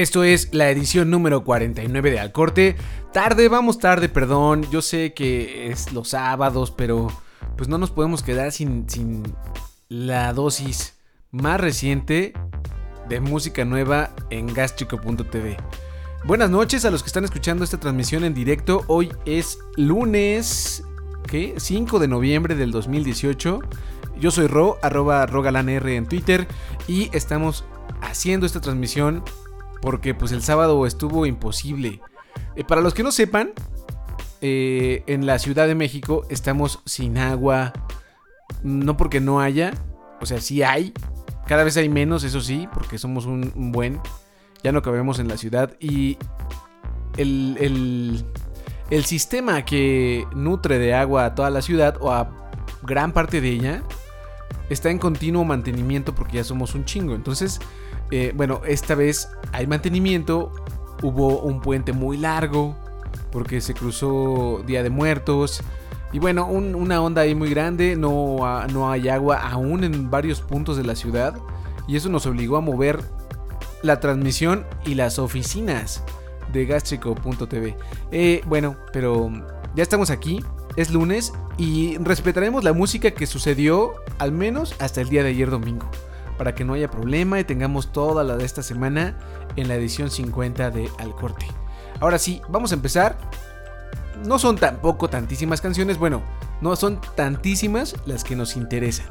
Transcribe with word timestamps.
Esto 0.00 0.24
es 0.24 0.48
la 0.54 0.70
edición 0.70 1.10
número 1.10 1.44
49 1.44 2.10
de 2.10 2.18
Al 2.18 2.32
Corte. 2.32 2.74
Tarde, 3.12 3.50
vamos 3.50 3.78
tarde, 3.78 4.08
perdón. 4.08 4.66
Yo 4.70 4.80
sé 4.80 5.12
que 5.12 5.70
es 5.70 5.92
los 5.92 6.08
sábados, 6.08 6.70
pero 6.70 7.08
pues 7.58 7.68
no 7.68 7.76
nos 7.76 7.90
podemos 7.90 8.22
quedar 8.22 8.50
sin, 8.50 8.88
sin 8.88 9.22
la 9.90 10.32
dosis 10.32 10.94
más 11.32 11.60
reciente 11.60 12.32
de 13.10 13.20
música 13.20 13.66
nueva 13.66 14.14
en 14.30 14.46
gastrico.tv. 14.46 15.58
Buenas 16.24 16.48
noches 16.48 16.86
a 16.86 16.90
los 16.90 17.02
que 17.02 17.08
están 17.08 17.24
escuchando 17.24 17.62
esta 17.62 17.78
transmisión 17.78 18.24
en 18.24 18.32
directo. 18.32 18.84
Hoy 18.86 19.12
es 19.26 19.58
lunes, 19.76 20.82
¿qué? 21.26 21.56
5 21.58 21.98
de 21.98 22.08
noviembre 22.08 22.54
del 22.54 22.70
2018. 22.70 23.60
Yo 24.18 24.30
soy 24.30 24.46
Ro, 24.46 24.78
arroba 24.80 25.26
rogalanr 25.26 25.86
en 25.90 26.06
Twitter 26.06 26.48
y 26.88 27.14
estamos 27.14 27.66
haciendo 28.00 28.46
esta 28.46 28.62
transmisión 28.62 29.22
porque 29.80 30.14
pues 30.14 30.32
el 30.32 30.42
sábado 30.42 30.86
estuvo 30.86 31.26
imposible. 31.26 32.00
Eh, 32.56 32.64
para 32.64 32.80
los 32.80 32.94
que 32.94 33.02
no 33.02 33.12
sepan, 33.12 33.52
eh, 34.40 35.02
en 35.06 35.26
la 35.26 35.38
Ciudad 35.38 35.66
de 35.66 35.74
México 35.74 36.26
estamos 36.30 36.80
sin 36.86 37.18
agua, 37.18 37.72
no 38.62 38.96
porque 38.96 39.20
no 39.20 39.40
haya, 39.40 39.72
o 40.20 40.26
sea, 40.26 40.40
sí 40.40 40.62
hay, 40.62 40.92
cada 41.46 41.64
vez 41.64 41.76
hay 41.76 41.88
menos, 41.88 42.24
eso 42.24 42.40
sí, 42.40 42.68
porque 42.72 42.98
somos 42.98 43.26
un, 43.26 43.72
buen, 43.72 44.00
ya 44.62 44.72
no 44.72 44.82
cabemos 44.82 45.18
en 45.18 45.28
la 45.28 45.36
ciudad 45.36 45.76
y 45.80 46.16
el, 47.16 47.56
el, 47.60 48.24
el 48.90 49.04
sistema 49.04 49.64
que 49.64 50.26
nutre 50.34 50.78
de 50.78 50.94
agua 50.94 51.26
a 51.26 51.34
toda 51.34 51.50
la 51.50 51.62
ciudad 51.62 51.96
o 52.00 52.12
a 52.12 52.30
gran 52.82 53.12
parte 53.12 53.40
de 53.40 53.50
ella 53.50 53.82
está 54.70 54.90
en 54.90 54.98
continuo 54.98 55.44
mantenimiento 55.44 56.14
porque 56.14 56.36
ya 56.36 56.44
somos 56.44 56.74
un 56.74 56.84
chingo. 56.84 57.14
Entonces, 57.14 57.60
eh, 58.10 58.32
bueno, 58.34 58.60
esta 58.66 58.94
vez 58.94 59.28
hay 59.52 59.66
mantenimiento. 59.66 60.52
Hubo 61.02 61.40
un 61.40 61.60
puente 61.60 61.92
muy 61.92 62.16
largo 62.16 62.76
porque 63.32 63.60
se 63.60 63.74
cruzó 63.74 64.62
Día 64.66 64.82
de 64.82 64.90
Muertos. 64.90 65.62
Y 66.12 66.18
bueno, 66.18 66.46
una 66.46 67.00
onda 67.00 67.22
ahí 67.22 67.34
muy 67.34 67.50
grande. 67.50 67.96
No, 67.96 68.38
no 68.72 68.90
hay 68.90 69.08
agua 69.08 69.48
aún 69.48 69.84
en 69.84 70.10
varios 70.10 70.40
puntos 70.40 70.76
de 70.76 70.84
la 70.84 70.94
ciudad. 70.94 71.36
Y 71.86 71.96
eso 71.96 72.08
nos 72.08 72.26
obligó 72.26 72.56
a 72.56 72.60
mover 72.60 73.00
la 73.82 74.00
transmisión 74.00 74.66
y 74.84 74.94
las 74.94 75.18
oficinas 75.18 76.02
de 76.52 76.66
gastrico.tv. 76.66 77.76
Eh, 78.10 78.42
bueno, 78.46 78.76
pero 78.92 79.30
ya 79.74 79.82
estamos 79.82 80.10
aquí. 80.10 80.44
Es 80.76 80.90
lunes 80.90 81.32
y 81.58 81.98
respetaremos 81.98 82.62
la 82.64 82.72
música 82.72 83.10
que 83.10 83.26
sucedió 83.26 83.94
al 84.18 84.32
menos 84.32 84.74
hasta 84.78 85.00
el 85.00 85.08
día 85.08 85.22
de 85.22 85.30
ayer 85.30 85.50
domingo, 85.50 85.90
para 86.40 86.54
que 86.54 86.64
no 86.64 86.72
haya 86.72 86.90
problema 86.90 87.38
y 87.38 87.44
tengamos 87.44 87.92
toda 87.92 88.24
la 88.24 88.38
de 88.38 88.46
esta 88.46 88.62
semana 88.62 89.14
en 89.56 89.68
la 89.68 89.74
edición 89.74 90.10
50 90.10 90.70
de 90.70 90.88
Al 90.98 91.14
Corte. 91.14 91.44
Ahora 92.00 92.16
sí, 92.16 92.40
vamos 92.48 92.72
a 92.72 92.76
empezar. 92.76 93.18
No 94.24 94.38
son 94.38 94.56
tampoco 94.56 95.10
tantísimas 95.10 95.60
canciones, 95.60 95.98
bueno, 95.98 96.22
no 96.62 96.76
son 96.76 96.98
tantísimas 97.14 97.94
las 98.06 98.24
que 98.24 98.36
nos 98.36 98.56
interesan, 98.56 99.04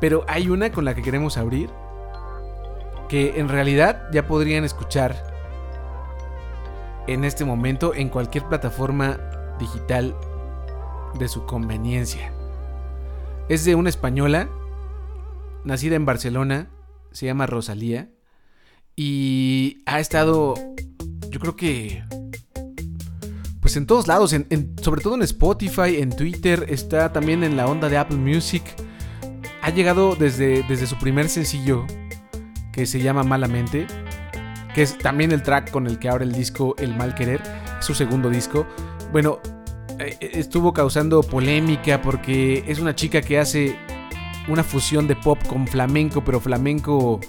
pero 0.00 0.24
hay 0.28 0.48
una 0.48 0.72
con 0.72 0.86
la 0.86 0.94
que 0.94 1.02
queremos 1.02 1.36
abrir 1.36 1.68
que 3.06 3.38
en 3.38 3.50
realidad 3.50 4.08
ya 4.10 4.26
podrían 4.26 4.64
escuchar 4.64 5.30
en 7.06 7.24
este 7.24 7.44
momento 7.44 7.94
en 7.94 8.08
cualquier 8.08 8.44
plataforma 8.44 9.18
digital 9.58 10.16
de 11.18 11.28
su 11.28 11.44
conveniencia. 11.44 12.32
Es 13.50 13.66
de 13.66 13.74
una 13.74 13.90
española, 13.90 14.48
nacida 15.64 15.96
en 15.96 16.04
Barcelona, 16.04 16.70
se 17.12 17.26
llama 17.26 17.46
Rosalía, 17.46 18.10
y 18.96 19.82
ha 19.86 20.00
estado, 20.00 20.54
yo 21.30 21.40
creo 21.40 21.56
que, 21.56 22.04
pues 23.60 23.76
en 23.76 23.86
todos 23.86 24.06
lados, 24.08 24.34
sobre 24.82 25.00
todo 25.00 25.14
en 25.14 25.22
Spotify, 25.22 25.96
en 25.98 26.10
Twitter, 26.10 26.66
está 26.68 27.12
también 27.12 27.44
en 27.44 27.56
la 27.56 27.66
onda 27.66 27.88
de 27.88 27.96
Apple 27.96 28.18
Music. 28.18 28.62
Ha 29.62 29.70
llegado 29.70 30.16
desde, 30.16 30.64
desde 30.64 30.86
su 30.86 30.98
primer 30.98 31.28
sencillo, 31.28 31.86
que 32.72 32.86
se 32.86 33.00
llama 33.00 33.22
Malamente, 33.22 33.86
que 34.74 34.82
es 34.82 34.98
también 34.98 35.30
el 35.32 35.42
track 35.42 35.70
con 35.70 35.86
el 35.86 35.98
que 35.98 36.08
abre 36.08 36.24
el 36.24 36.32
disco 36.32 36.74
El 36.78 36.96
Mal 36.96 37.14
Querer, 37.14 37.40
su 37.80 37.94
segundo 37.94 38.28
disco. 38.30 38.66
Bueno, 39.12 39.40
eh, 39.98 40.16
estuvo 40.20 40.72
causando 40.72 41.22
polémica 41.22 42.02
porque 42.02 42.64
es 42.66 42.80
una 42.80 42.94
chica 42.94 43.20
que 43.20 43.38
hace 43.38 43.76
una 44.48 44.64
fusión 44.64 45.06
de 45.06 45.16
pop 45.16 45.38
con 45.46 45.66
flamenco, 45.66 46.22
pero 46.24 46.40
flamenco 46.40 47.20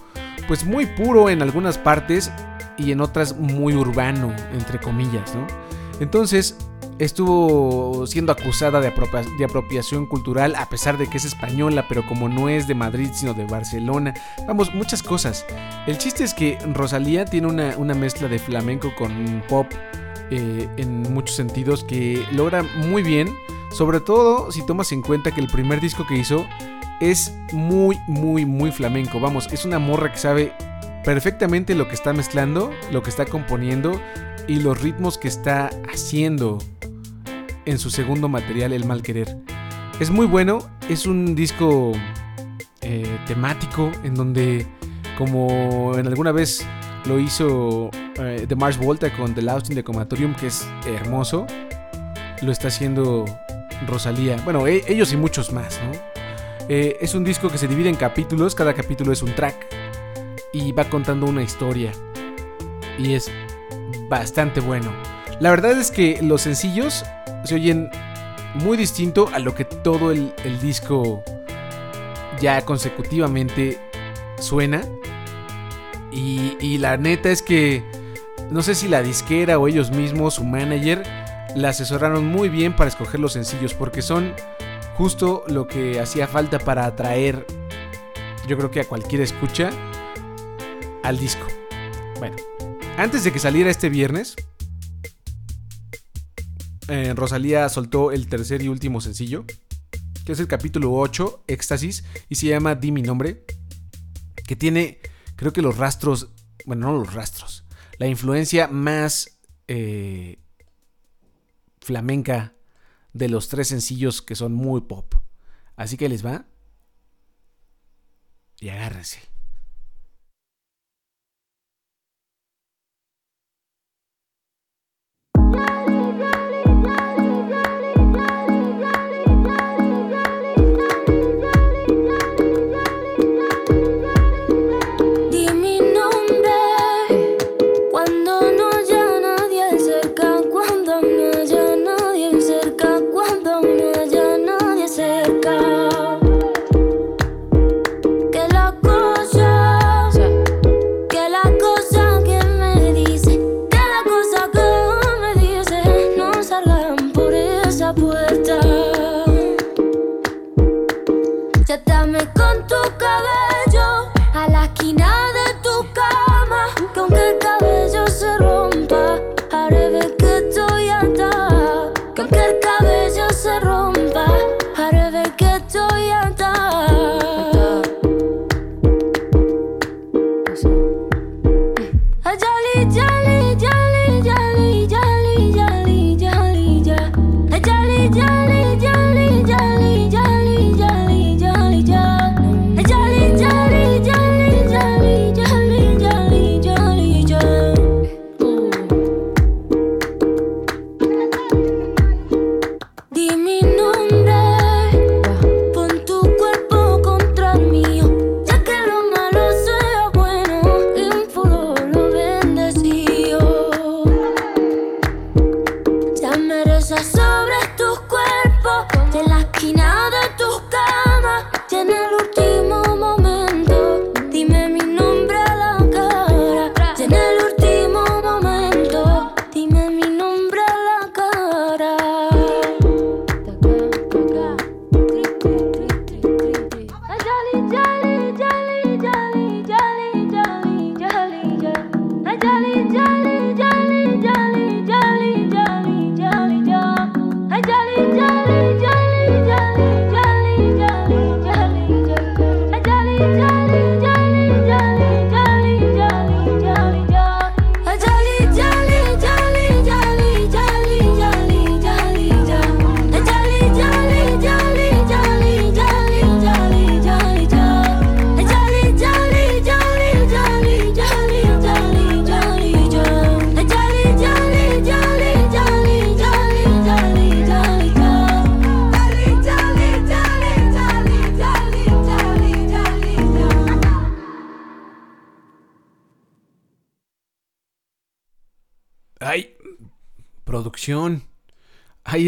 pues 0.48 0.66
muy 0.66 0.86
puro 0.86 1.30
en 1.30 1.42
algunas 1.42 1.78
partes 1.78 2.32
y 2.78 2.92
en 2.92 3.02
otras 3.02 3.38
muy 3.38 3.76
urbano, 3.76 4.34
entre 4.54 4.80
comillas, 4.80 5.34
¿no? 5.36 5.48
Entonces 6.00 6.58
estuvo 7.00 8.06
siendo 8.08 8.32
acusada 8.32 8.80
de, 8.80 8.88
apropiación 9.44 10.06
cultural 10.06 10.56
a 10.56 10.70
pesar 10.70 10.98
de 10.98 11.08
que 11.08 11.18
es 11.18 11.26
española, 11.26 11.86
pero 11.90 12.06
como 12.06 12.30
no 12.30 12.50
es 12.50 12.68
de 12.68 12.76
Madrid 12.76 13.10
sino 13.14 13.34
de 13.34 13.46
Barcelona. 13.46 14.14
Vamos, 14.48 14.74
muchas 14.74 15.04
cosas. 15.04 15.46
El 15.88 15.98
chiste 15.98 16.24
es 16.24 16.34
que 16.34 16.58
Rosalía 16.74 17.26
tiene 17.26 17.48
una, 17.48 17.94
mezcla 17.94 18.28
de 18.28 18.40
flamenco 18.40 18.94
con 18.96 19.44
pop 19.48 19.68
eh, 20.30 20.68
en 20.78 21.14
muchos 21.14 21.36
sentidos 21.36 21.84
que 21.84 22.26
logra 22.32 22.64
muy 22.64 23.04
bien, 23.04 23.34
sobre 23.72 24.00
todo 24.00 24.52
si 24.52 24.66
tomas 24.66 24.92
en 24.92 25.02
cuenta 25.02 25.32
que 25.32 25.42
el 25.42 25.48
primer 25.48 25.80
disco 25.80 26.06
que 26.08 26.18
hizo 26.18 26.46
es 27.12 27.34
muy, 27.52 27.98
muy, 28.08 28.46
muy 28.46 28.72
flamenco. 28.72 29.20
Vamos, 29.20 29.52
es 29.52 29.66
una 29.66 29.80
morra 29.80 30.12
que 30.12 30.18
sabe 30.18 30.54
perfectamente 31.04 31.76
lo 31.76 31.88
que 31.88 31.96
está 31.96 32.14
mezclando, 32.14 32.72
lo 32.92 33.04
que 33.04 33.10
está 33.10 33.26
componiendo 33.26 34.00
y 34.48 34.56
los 34.58 34.82
ritmos 34.82 35.18
que 35.18 35.28
está 35.28 35.70
haciendo 35.92 36.60
en 37.66 37.80
su 37.80 37.90
segundo 37.90 38.30
material, 38.30 38.74
El 38.74 38.86
Mal 38.86 39.02
Querer. 39.02 39.38
Es 40.00 40.10
muy 40.10 40.26
bueno, 40.26 40.60
es 40.90 41.06
un 41.06 41.36
disco 41.36 41.92
eh, 42.82 43.18
temático 43.28 43.92
en 44.04 44.16
donde, 44.16 44.68
como 45.18 45.98
en 45.98 46.08
alguna 46.08 46.32
vez 46.32 46.66
lo 47.06 47.20
hizo 47.20 47.90
eh, 48.16 48.46
de 48.48 48.56
Mars 48.56 48.78
Volta 48.78 49.16
con 49.16 49.36
The 49.36 49.42
Lost 49.42 49.70
in 49.70 49.76
the 49.76 49.84
Comatorium, 49.84 50.34
que 50.36 50.48
es 50.48 50.68
hermoso. 50.86 51.46
Lo 52.42 52.52
está 52.52 52.70
haciendo 52.70 53.26
Rosalía. 53.88 54.38
Bueno, 54.44 54.68
e, 54.68 54.84
ellos 54.88 55.14
y 55.14 55.18
muchos 55.18 55.52
más, 55.52 55.80
¿no? 55.84 56.13
Eh, 56.70 56.98
es 57.02 57.14
un 57.14 57.24
disco 57.24 57.50
que 57.50 57.58
se 57.58 57.68
divide 57.68 57.90
en 57.90 57.96
capítulos, 57.96 58.56
cada 58.56 58.74
capítulo 58.74 59.12
es 59.12 59.22
un 59.22 59.36
track 59.36 59.68
y 60.54 60.72
va 60.72 60.86
contando 60.86 61.26
una 61.26 61.44
historia. 61.44 61.92
Y 62.98 63.14
es 63.14 63.30
bastante 64.08 64.62
bueno. 64.62 64.92
La 65.40 65.50
verdad 65.50 65.72
es 65.78 65.92
que 65.92 66.20
los 66.22 66.42
sencillos 66.42 67.04
se 67.44 67.56
oyen 67.56 67.90
muy 68.54 68.78
distinto 68.78 69.30
a 69.34 69.40
lo 69.40 69.56
que 69.56 69.66
todo 69.66 70.12
el, 70.12 70.34
disco 70.62 71.24
ya 72.40 72.64
consecutivamente 72.64 73.80
suena. 74.40 74.82
Y, 76.12 76.56
y, 76.60 76.78
la 76.78 76.96
neta 76.98 77.32
es 77.32 77.42
que 77.42 77.84
no 78.52 78.62
sé 78.62 78.76
si 78.76 78.88
la 78.88 79.02
disquera 79.02 79.58
o 79.58 79.68
ellos 79.68 79.90
mismos, 79.90 80.36
su 80.36 80.44
manager, 80.44 81.02
la 81.56 81.70
asesoraron 81.70 82.26
muy 82.26 82.50
bien 82.50 82.76
para 82.76 82.90
escoger 82.90 83.20
los 83.20 83.34
sencillos 83.34 83.74
porque 83.74 84.04
son 84.04 84.34
justo 84.96 85.44
lo 85.48 85.68
que 85.68 86.00
hacía 86.00 86.28
falta 86.28 86.60
para 86.60 86.86
atraer, 86.86 87.46
yo 88.48 88.58
creo 88.58 88.72
que 88.72 88.82
a 88.82 88.86
cualquier 88.86 89.22
escucha, 89.22 89.70
al 91.04 91.20
disco. 91.20 91.46
Bueno, 92.20 92.38
antes 92.98 93.24
de 93.24 93.32
que 93.32 93.40
saliera 93.40 93.70
este 93.70 93.90
viernes, 93.90 94.36
eh, 96.88 97.14
Rosalía 97.16 97.68
soltó 97.70 98.12
el 98.12 98.28
tercer 98.28 98.62
y 98.62 98.68
último 98.68 99.02
sencillo, 99.02 99.46
que 100.26 100.32
es 100.32 100.40
el 100.40 100.48
capítulo 100.48 100.94
8, 100.94 101.46
Éxtasis, 101.48 102.04
y 102.30 102.36
se 102.36 102.48
llama 102.48 102.76
Di 102.76 102.92
mi 102.92 103.02
nombre, 103.02 103.46
que 104.48 104.56
tiene, 104.56 105.00
creo 105.36 105.54
que 105.54 105.62
los 105.62 105.78
rastros, 105.78 106.30
bueno, 106.66 106.88
no 106.88 107.00
los 107.00 107.14
rastros, 107.14 107.66
la 107.98 108.08
influencia 108.08 108.68
más 108.68 109.40
eh, 109.68 110.40
flamenca 111.82 112.53
de 113.14 113.30
los 113.30 113.48
tres 113.48 113.70
sencillos 113.70 114.22
que 114.22 114.36
son 114.36 114.54
muy 114.54 114.82
pop. 114.82 115.16
Así 115.76 115.98
que 115.98 116.10
les 116.10 116.26
va. 116.26 116.46
Y 118.60 118.70
agárrense. 118.70 119.33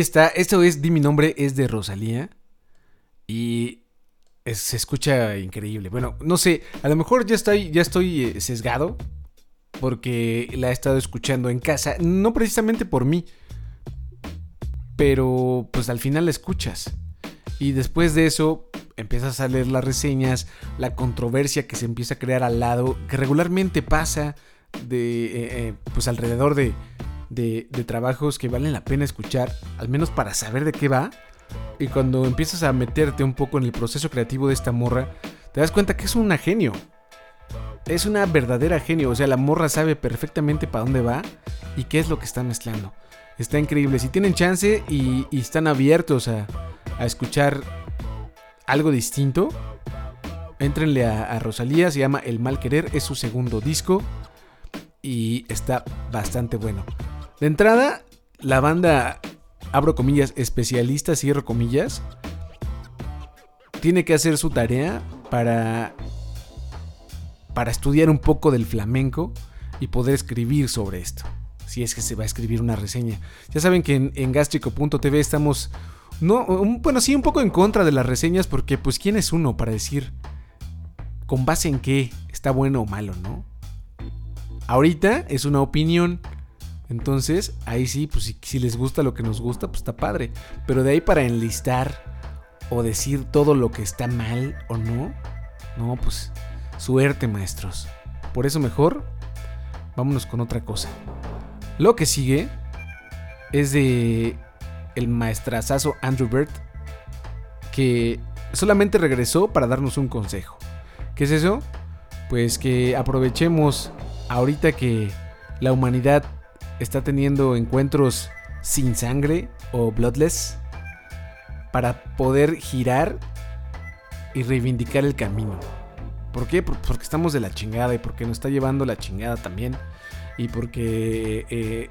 Está. 0.05 0.27
Esto 0.27 0.63
es 0.63 0.81
Di 0.81 0.91
mi 0.91 0.99
nombre, 0.99 1.33
es 1.37 1.55
de 1.55 1.67
Rosalía. 1.67 2.29
Y 3.27 3.81
se 4.45 4.77
escucha 4.77 5.37
increíble. 5.37 5.89
Bueno, 5.89 6.15
no 6.21 6.37
sé, 6.37 6.61
a 6.83 6.89
lo 6.89 6.95
mejor 6.95 7.25
ya 7.25 7.35
estoy, 7.35 7.71
ya 7.71 7.81
estoy 7.81 8.25
eh, 8.25 8.41
sesgado. 8.41 8.97
Porque 9.79 10.47
la 10.53 10.69
he 10.69 10.71
estado 10.71 10.97
escuchando 10.97 11.49
en 11.49 11.59
casa. 11.59 11.95
No 11.99 12.33
precisamente 12.33 12.85
por 12.85 13.03
mí. 13.03 13.25
Pero 14.95 15.67
pues 15.73 15.89
al 15.89 15.99
final 15.99 16.25
la 16.25 16.31
escuchas. 16.31 16.93
Y 17.59 17.71
después 17.71 18.13
de 18.15 18.25
eso 18.25 18.69
empiezas 18.97 19.39
a 19.39 19.47
leer 19.47 19.67
las 19.67 19.83
reseñas, 19.83 20.47
la 20.77 20.95
controversia 20.95 21.67
que 21.67 21.75
se 21.75 21.85
empieza 21.85 22.13
a 22.13 22.19
crear 22.19 22.43
al 22.43 22.59
lado, 22.59 22.97
que 23.09 23.17
regularmente 23.17 23.81
pasa 23.81 24.35
de, 24.87 25.25
eh, 25.25 25.31
eh, 25.33 25.73
pues 25.93 26.07
alrededor 26.07 26.55
de, 26.55 26.73
de, 27.29 27.67
trabajos 27.85 28.39
que 28.39 28.49
valen 28.49 28.73
la 28.73 28.83
pena 28.83 29.05
escuchar, 29.05 29.51
al 29.77 29.89
menos 29.89 30.09
para 30.11 30.33
saber 30.33 30.65
de 30.65 30.71
qué 30.71 30.87
va. 30.87 31.11
Y 31.79 31.87
cuando 31.87 32.25
empiezas 32.25 32.63
a 32.63 32.73
meterte 32.73 33.23
un 33.23 33.33
poco 33.33 33.57
en 33.57 33.65
el 33.65 33.71
proceso 33.71 34.09
creativo 34.09 34.47
de 34.47 34.53
esta 34.53 34.71
morra, 34.71 35.09
te 35.53 35.61
das 35.61 35.71
cuenta 35.71 35.95
que 35.95 36.05
es 36.05 36.15
una 36.15 36.37
genio. 36.37 36.71
Es 37.85 38.05
una 38.05 38.25
verdadera 38.25 38.79
genio. 38.79 39.11
O 39.11 39.15
sea, 39.15 39.27
la 39.27 39.37
morra 39.37 39.69
sabe 39.69 39.95
perfectamente 39.95 40.67
para 40.67 40.85
dónde 40.85 41.01
va 41.01 41.21
y 41.77 41.83
qué 41.83 41.99
es 41.99 42.09
lo 42.09 42.17
que 42.17 42.25
está 42.25 42.43
mezclando. 42.43 42.93
Está 43.37 43.59
increíble. 43.59 43.99
Si 43.99 44.09
tienen 44.09 44.33
chance 44.33 44.83
y, 44.89 45.27
están 45.31 45.67
abiertos 45.67 46.27
a, 46.27 46.47
escuchar 46.99 47.61
algo 48.65 48.89
distinto, 48.91 49.49
entrenle 50.59 51.05
a, 51.05 51.25
a 51.25 51.39
Rosalía. 51.39 51.91
Se 51.91 51.99
llama 51.99 52.19
El 52.19 52.39
Mal 52.39 52.59
Querer. 52.59 52.89
Es 52.93 53.03
su 53.03 53.15
segundo 53.15 53.61
disco. 53.61 54.01
Y 55.01 55.45
está 55.49 55.83
bastante 56.11 56.57
bueno. 56.57 56.83
De 57.39 57.47
entrada, 57.47 58.03
la 58.39 58.59
banda, 58.61 59.19
abro 59.71 59.95
comillas, 59.95 60.33
especialista, 60.37 61.15
cierro 61.15 61.43
comillas, 61.43 62.01
tiene 63.81 64.05
que 64.05 64.13
hacer 64.13 64.37
su 64.37 64.49
tarea 64.49 65.01
para, 65.29 65.93
para 67.53 67.71
estudiar 67.71 68.09
un 68.09 68.19
poco 68.19 68.51
del 68.51 68.65
flamenco 68.65 69.33
y 69.79 69.87
poder 69.87 70.15
escribir 70.15 70.69
sobre 70.69 71.01
esto. 71.01 71.23
Si 71.65 71.83
es 71.83 71.93
que 71.93 72.01
se 72.01 72.15
va 72.15 72.23
a 72.23 72.25
escribir 72.25 72.61
una 72.61 72.75
reseña. 72.75 73.19
Ya 73.53 73.59
saben 73.59 73.83
que 73.83 73.95
en, 73.95 74.11
en 74.15 74.31
gastrico.tv 74.31 75.19
estamos, 75.19 75.71
no, 76.21 76.45
bueno, 76.79 77.01
sí, 77.01 77.15
un 77.15 77.21
poco 77.21 77.41
en 77.41 77.49
contra 77.49 77.83
de 77.83 77.91
las 77.91 78.05
reseñas 78.05 78.47
porque 78.47 78.77
pues 78.77 78.97
quién 78.97 79.17
es 79.17 79.33
uno 79.33 79.57
para 79.57 79.73
decir 79.73 80.13
con 81.25 81.45
base 81.45 81.67
en 81.67 81.79
qué 81.79 82.11
está 82.31 82.51
bueno 82.51 82.81
o 82.81 82.85
malo, 82.85 83.13
¿no? 83.21 83.43
Ahorita 84.67 85.25
es 85.27 85.45
una 85.45 85.61
opinión 85.61 86.21
entonces, 86.89 87.55
ahí 87.65 87.87
sí, 87.87 88.07
pues 88.07 88.35
si, 88.41 88.59
les 88.59 88.77
gusta 88.77 89.03
lo 89.03 89.13
que 89.13 89.23
nos 89.23 89.41
gusta, 89.41 89.67
pues 89.67 89.77
está 89.77 89.95
padre. 89.95 90.31
Pero 90.67 90.83
de 90.83 90.91
ahí 90.91 91.01
para 91.01 91.23
enlistar 91.23 92.15
o 92.69 92.83
decir 92.83 93.25
todo 93.25 93.55
lo 93.55 93.71
que 93.71 93.81
está 93.81 94.07
mal 94.07 94.55
o 94.69 94.77
no, 94.77 95.13
no, 95.77 95.95
pues 95.95 96.31
suerte, 96.77 97.27
maestros. 97.27 97.87
Por 98.33 98.45
eso 98.45 98.59
mejor, 98.59 99.03
vámonos 99.95 100.25
con 100.25 100.41
otra 100.41 100.61
cosa. 100.61 100.89
Lo 101.79 101.95
que 101.95 102.05
sigue 102.05 102.49
es 103.51 103.71
de 103.71 104.37
el 104.95 105.07
maestrazazo 105.07 105.95
Andrew 106.01 106.29
Bird, 106.29 106.49
que 107.71 108.19
solamente 108.53 108.97
regresó 108.97 109.47
para 109.47 109.67
darnos 109.67 109.97
un 109.97 110.07
consejo. 110.07 110.57
¿Qué 111.15 111.23
es 111.23 111.31
eso? 111.31 111.59
Pues 112.29 112.57
que 112.57 112.95
aprovechemos 112.95 113.91
ahorita 114.29 114.71
que 114.71 115.11
la 115.59 115.71
humanidad 115.71 116.23
está 116.79 117.03
teniendo 117.03 117.55
encuentros 117.55 118.29
sin 118.61 118.95
sangre 118.95 119.47
o 119.71 119.91
bloodless 119.91 120.57
para 121.71 122.03
poder 122.15 122.55
girar 122.55 123.17
y 124.33 124.43
reivindicar 124.43 125.05
el 125.05 125.15
camino. 125.15 125.59
¿Por 126.33 126.47
qué? 126.47 126.61
Porque 126.61 127.03
estamos 127.03 127.31
de 127.31 127.39
la 127.39 127.51
chingada 127.51 127.93
y 127.93 127.97
porque 127.97 128.25
nos 128.25 128.33
está 128.33 128.49
llevando 128.49 128.85
la 128.85 128.97
chingada 128.97 129.37
también. 129.37 129.77
Y 130.37 130.49
porque 130.49 131.45
eh, 131.49 131.89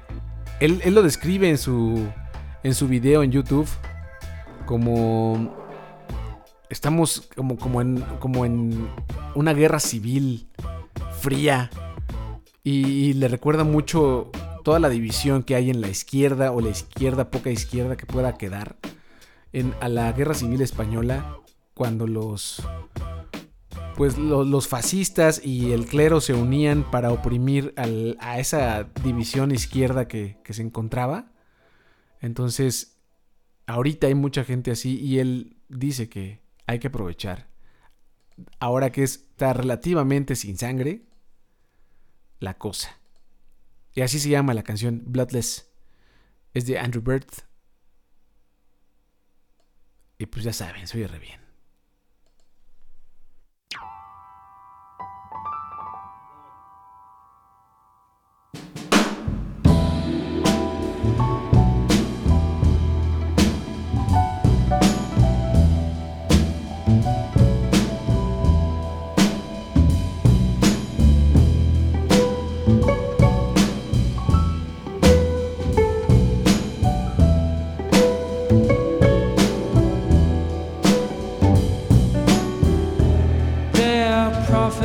él, 0.59 0.81
lo 0.93 1.01
describe 1.01 1.49
en 1.49 1.57
su, 1.57 2.07
en 2.63 2.75
su 2.75 2.87
video 2.87 3.23
en 3.23 3.31
YouTube 3.31 3.67
como 4.67 5.55
estamos 6.69 7.29
como, 7.35 7.57
como, 7.57 7.81
en, 7.81 8.01
como 8.19 8.45
en 8.45 8.89
una 9.33 9.53
guerra 9.53 9.79
civil 9.79 10.47
fría. 11.19 11.69
y 12.63 13.13
le 13.13 13.27
recuerda 13.27 13.63
mucho 13.63 14.31
toda 14.65 14.79
la 14.79 14.89
división 14.89 15.43
que 15.43 15.53
hay 15.53 15.69
en 15.69 15.79
la 15.79 15.89
izquierda 15.89 16.51
o 16.51 16.59
la 16.59 16.69
izquierda, 16.69 17.29
poca 17.29 17.51
izquierda 17.51 17.95
que 17.95 18.07
pueda 18.07 18.35
quedar 18.35 18.77
en, 19.53 19.75
a 19.79 19.87
la 19.87 20.11
guerra 20.11 20.33
civil 20.33 20.59
española 20.61 21.37
cuando 21.75 22.07
los 22.07 22.67
pues 23.95 24.17
los 24.17 24.67
fascistas 24.67 25.39
y 25.45 25.71
el 25.71 25.85
clero 25.85 26.19
se 26.19 26.33
unían 26.33 26.83
para 26.89 27.11
oprimir 27.11 27.73
a 28.19 28.39
esa 28.39 28.89
división 29.03 29.51
izquierda 29.51 30.07
que, 30.09 30.37
que 30.43 30.53
se 30.53 30.63
encontraba. 30.63 31.31
Entonces, 32.19 32.97
ahorita 33.67 34.07
hay 34.07 34.15
mucha 34.15 34.43
gente 34.43 34.71
así 34.71 34.99
y 34.99 35.19
él 35.19 35.57
dice 35.69 36.09
que 36.09 36.41
hay 36.65 36.79
que 36.79 36.87
aprovechar. 36.87 37.47
Ahora 38.59 38.91
que 38.91 39.03
está 39.03 39.53
relativamente 39.53 40.35
sin 40.35 40.57
sangre, 40.57 41.05
la 42.39 42.55
cosa. 42.55 42.97
Y 43.95 44.01
así 44.01 44.19
se 44.19 44.29
llama 44.29 44.53
la 44.53 44.63
canción 44.63 45.03
Bloodless. 45.05 45.71
Es 46.53 46.67
de 46.67 46.77
Andrew 46.77 47.01
Bird. 47.01 47.25
Y 50.17 50.25
pues 50.25 50.43
ya 50.45 50.53
saben, 50.53 50.85
soy 50.87 51.05
re 51.05 51.17
bien. 51.17 51.44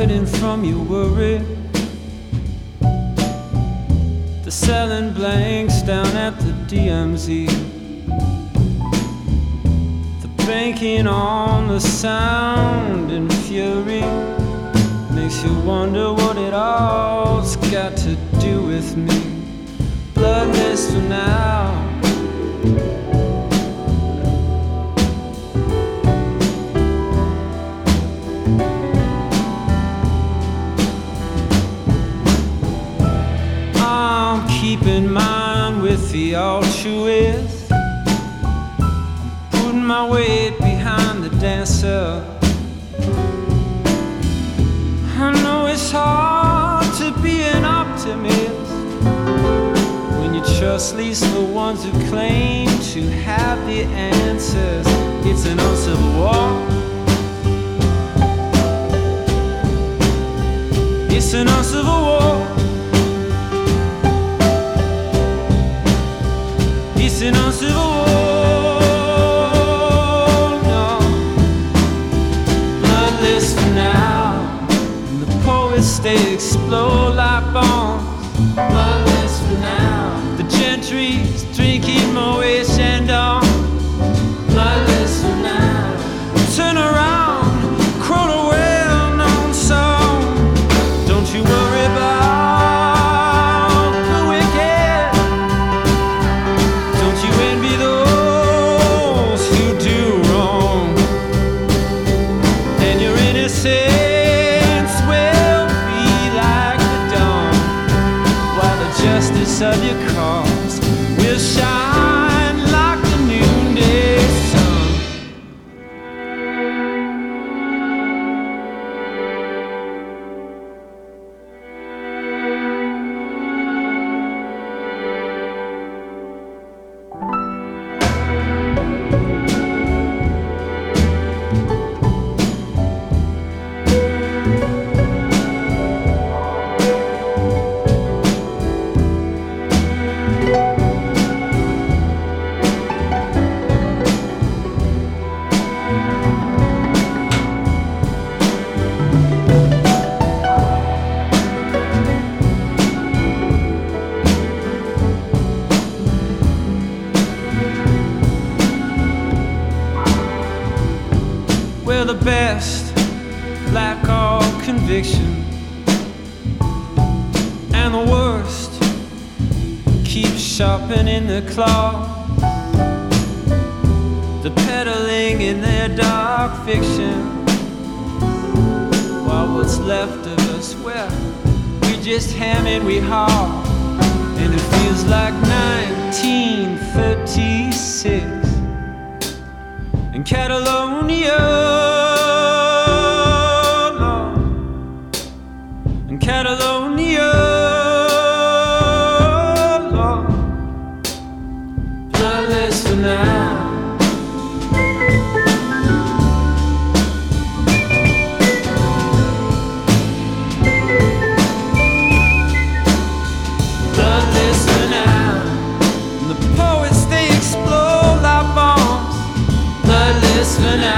Hiding 0.01 0.25
from 0.25 0.63
your 0.63 0.83
worry. 0.83 1.37
the 4.43 4.49
selling 4.49 5.13
blanks 5.13 5.83
down 5.83 6.07
at 6.17 6.39
the 6.39 6.53
DMZ. 6.65 7.45
The 10.23 10.27
banking 10.47 11.05
on 11.05 11.67
the 11.67 11.79
sound 11.79 13.11
and 13.11 13.31
fury. 13.45 14.01
Makes 15.13 15.43
you 15.43 15.53
wonder 15.59 16.11
what 16.13 16.35
it 16.35 16.55
all's 16.55 17.55
got 17.69 17.95
to 17.97 18.15
do 18.39 18.63
with 18.63 18.97
me. 18.97 19.21
Bloodless 20.15 20.91
for 20.91 21.01
now. 21.01 21.50
least 50.89 51.23
the 51.33 51.41
ones 51.41 51.85
who 51.85 51.91
claim 52.09 52.67
to 52.93 53.01
have 53.23 53.59
the 53.67 53.83
answers. 53.83 54.85
It's 55.25 55.45
an 55.45 55.59
uncivil 55.59 56.11
war. 56.19 56.49
It's 61.15 61.33
an 61.33 61.47
uncivil 61.47 62.01
war. 62.09 62.47
It's 66.95 67.21
an 67.21 67.35
uncivil 67.35 67.75
war. 67.75 68.21
stay 75.81 76.33
explode 76.33 77.15
like 77.15 77.53
bombs. 77.53 77.80
the 220.61 220.77
night. 220.77 220.90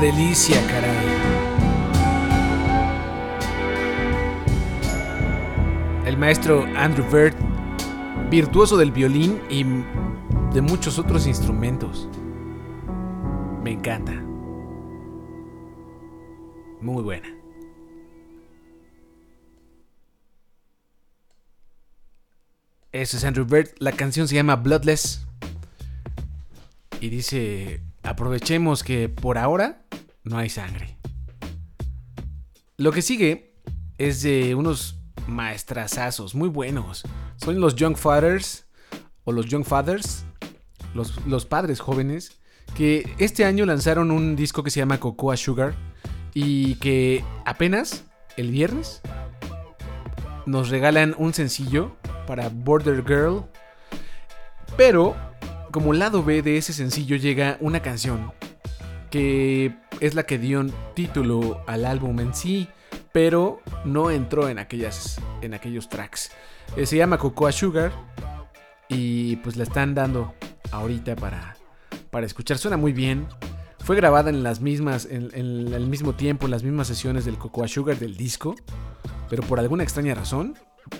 Delicia, 0.00 0.64
caray. 0.68 0.96
El 6.06 6.16
maestro 6.16 6.64
Andrew 6.76 7.04
Bird, 7.10 7.34
virtuoso 8.30 8.76
del 8.76 8.92
violín 8.92 9.42
y 9.50 9.64
de 10.54 10.62
muchos 10.62 11.00
otros 11.00 11.26
instrumentos. 11.26 12.08
Me 13.64 13.72
encanta. 13.72 14.12
Muy 16.80 17.02
buena. 17.02 17.28
Ese 22.92 23.16
es 23.16 23.24
Andrew 23.24 23.46
Bird. 23.46 23.70
La 23.78 23.90
canción 23.90 24.28
se 24.28 24.36
llama 24.36 24.54
Bloodless. 24.54 25.26
Y 27.00 27.08
dice, 27.08 27.80
aprovechemos 28.04 28.84
que 28.84 29.08
por 29.08 29.38
ahora 29.38 29.82
no 30.28 30.38
hay 30.38 30.48
sangre. 30.48 30.98
Lo 32.76 32.92
que 32.92 33.02
sigue 33.02 33.54
es 33.98 34.22
de 34.22 34.54
unos 34.54 35.00
maestrazazos 35.26 36.34
muy 36.34 36.48
buenos. 36.48 37.02
Son 37.36 37.60
los 37.60 37.74
Young 37.74 37.96
Fathers 37.96 38.66
o 39.24 39.32
los 39.32 39.46
Young 39.46 39.64
Fathers, 39.64 40.24
los, 40.94 41.24
los 41.26 41.44
padres 41.44 41.80
jóvenes, 41.80 42.40
que 42.74 43.10
este 43.18 43.44
año 43.44 43.66
lanzaron 43.66 44.10
un 44.10 44.36
disco 44.36 44.62
que 44.62 44.70
se 44.70 44.80
llama 44.80 45.00
Cocoa 45.00 45.36
Sugar 45.36 45.74
y 46.34 46.76
que 46.76 47.24
apenas 47.44 48.04
el 48.36 48.50
viernes 48.50 49.00
nos 50.46 50.68
regalan 50.68 51.14
un 51.18 51.34
sencillo 51.34 51.96
para 52.26 52.48
Border 52.48 53.04
Girl. 53.04 53.44
Pero 54.76 55.16
como 55.72 55.92
lado 55.92 56.22
B 56.22 56.42
de 56.42 56.56
ese 56.56 56.72
sencillo 56.72 57.16
llega 57.16 57.56
una 57.60 57.82
canción 57.82 58.32
que 59.10 59.76
es 60.00 60.14
la 60.14 60.24
que 60.24 60.38
dio 60.38 60.64
título 60.94 61.62
al 61.66 61.84
álbum 61.84 62.20
en 62.20 62.34
sí, 62.34 62.68
pero 63.12 63.60
no 63.84 64.10
entró 64.10 64.48
en, 64.48 64.58
aquellas, 64.58 65.20
en 65.42 65.54
aquellos 65.54 65.88
tracks. 65.88 66.30
Eh, 66.76 66.86
se 66.86 66.96
llama 66.96 67.18
Cocoa 67.18 67.52
Sugar 67.52 67.92
y 68.88 69.36
pues 69.36 69.56
la 69.56 69.64
están 69.64 69.94
dando 69.94 70.34
ahorita 70.70 71.16
para, 71.16 71.56
para 72.10 72.26
escuchar. 72.26 72.58
Suena 72.58 72.76
muy 72.76 72.92
bien. 72.92 73.26
Fue 73.80 73.96
grabada 73.96 74.28
en 74.28 74.42
las 74.42 74.60
mismas, 74.60 75.06
en, 75.06 75.30
en 75.32 75.72
el 75.72 75.86
mismo 75.86 76.14
tiempo, 76.14 76.46
en 76.46 76.50
las 76.50 76.62
mismas 76.62 76.88
sesiones 76.88 77.24
del 77.24 77.38
Cocoa 77.38 77.68
Sugar 77.68 77.98
del 77.98 78.16
disco, 78.16 78.54
pero 79.30 79.42
por 79.42 79.58
alguna 79.58 79.82
extraña 79.82 80.14
razón 80.14 80.58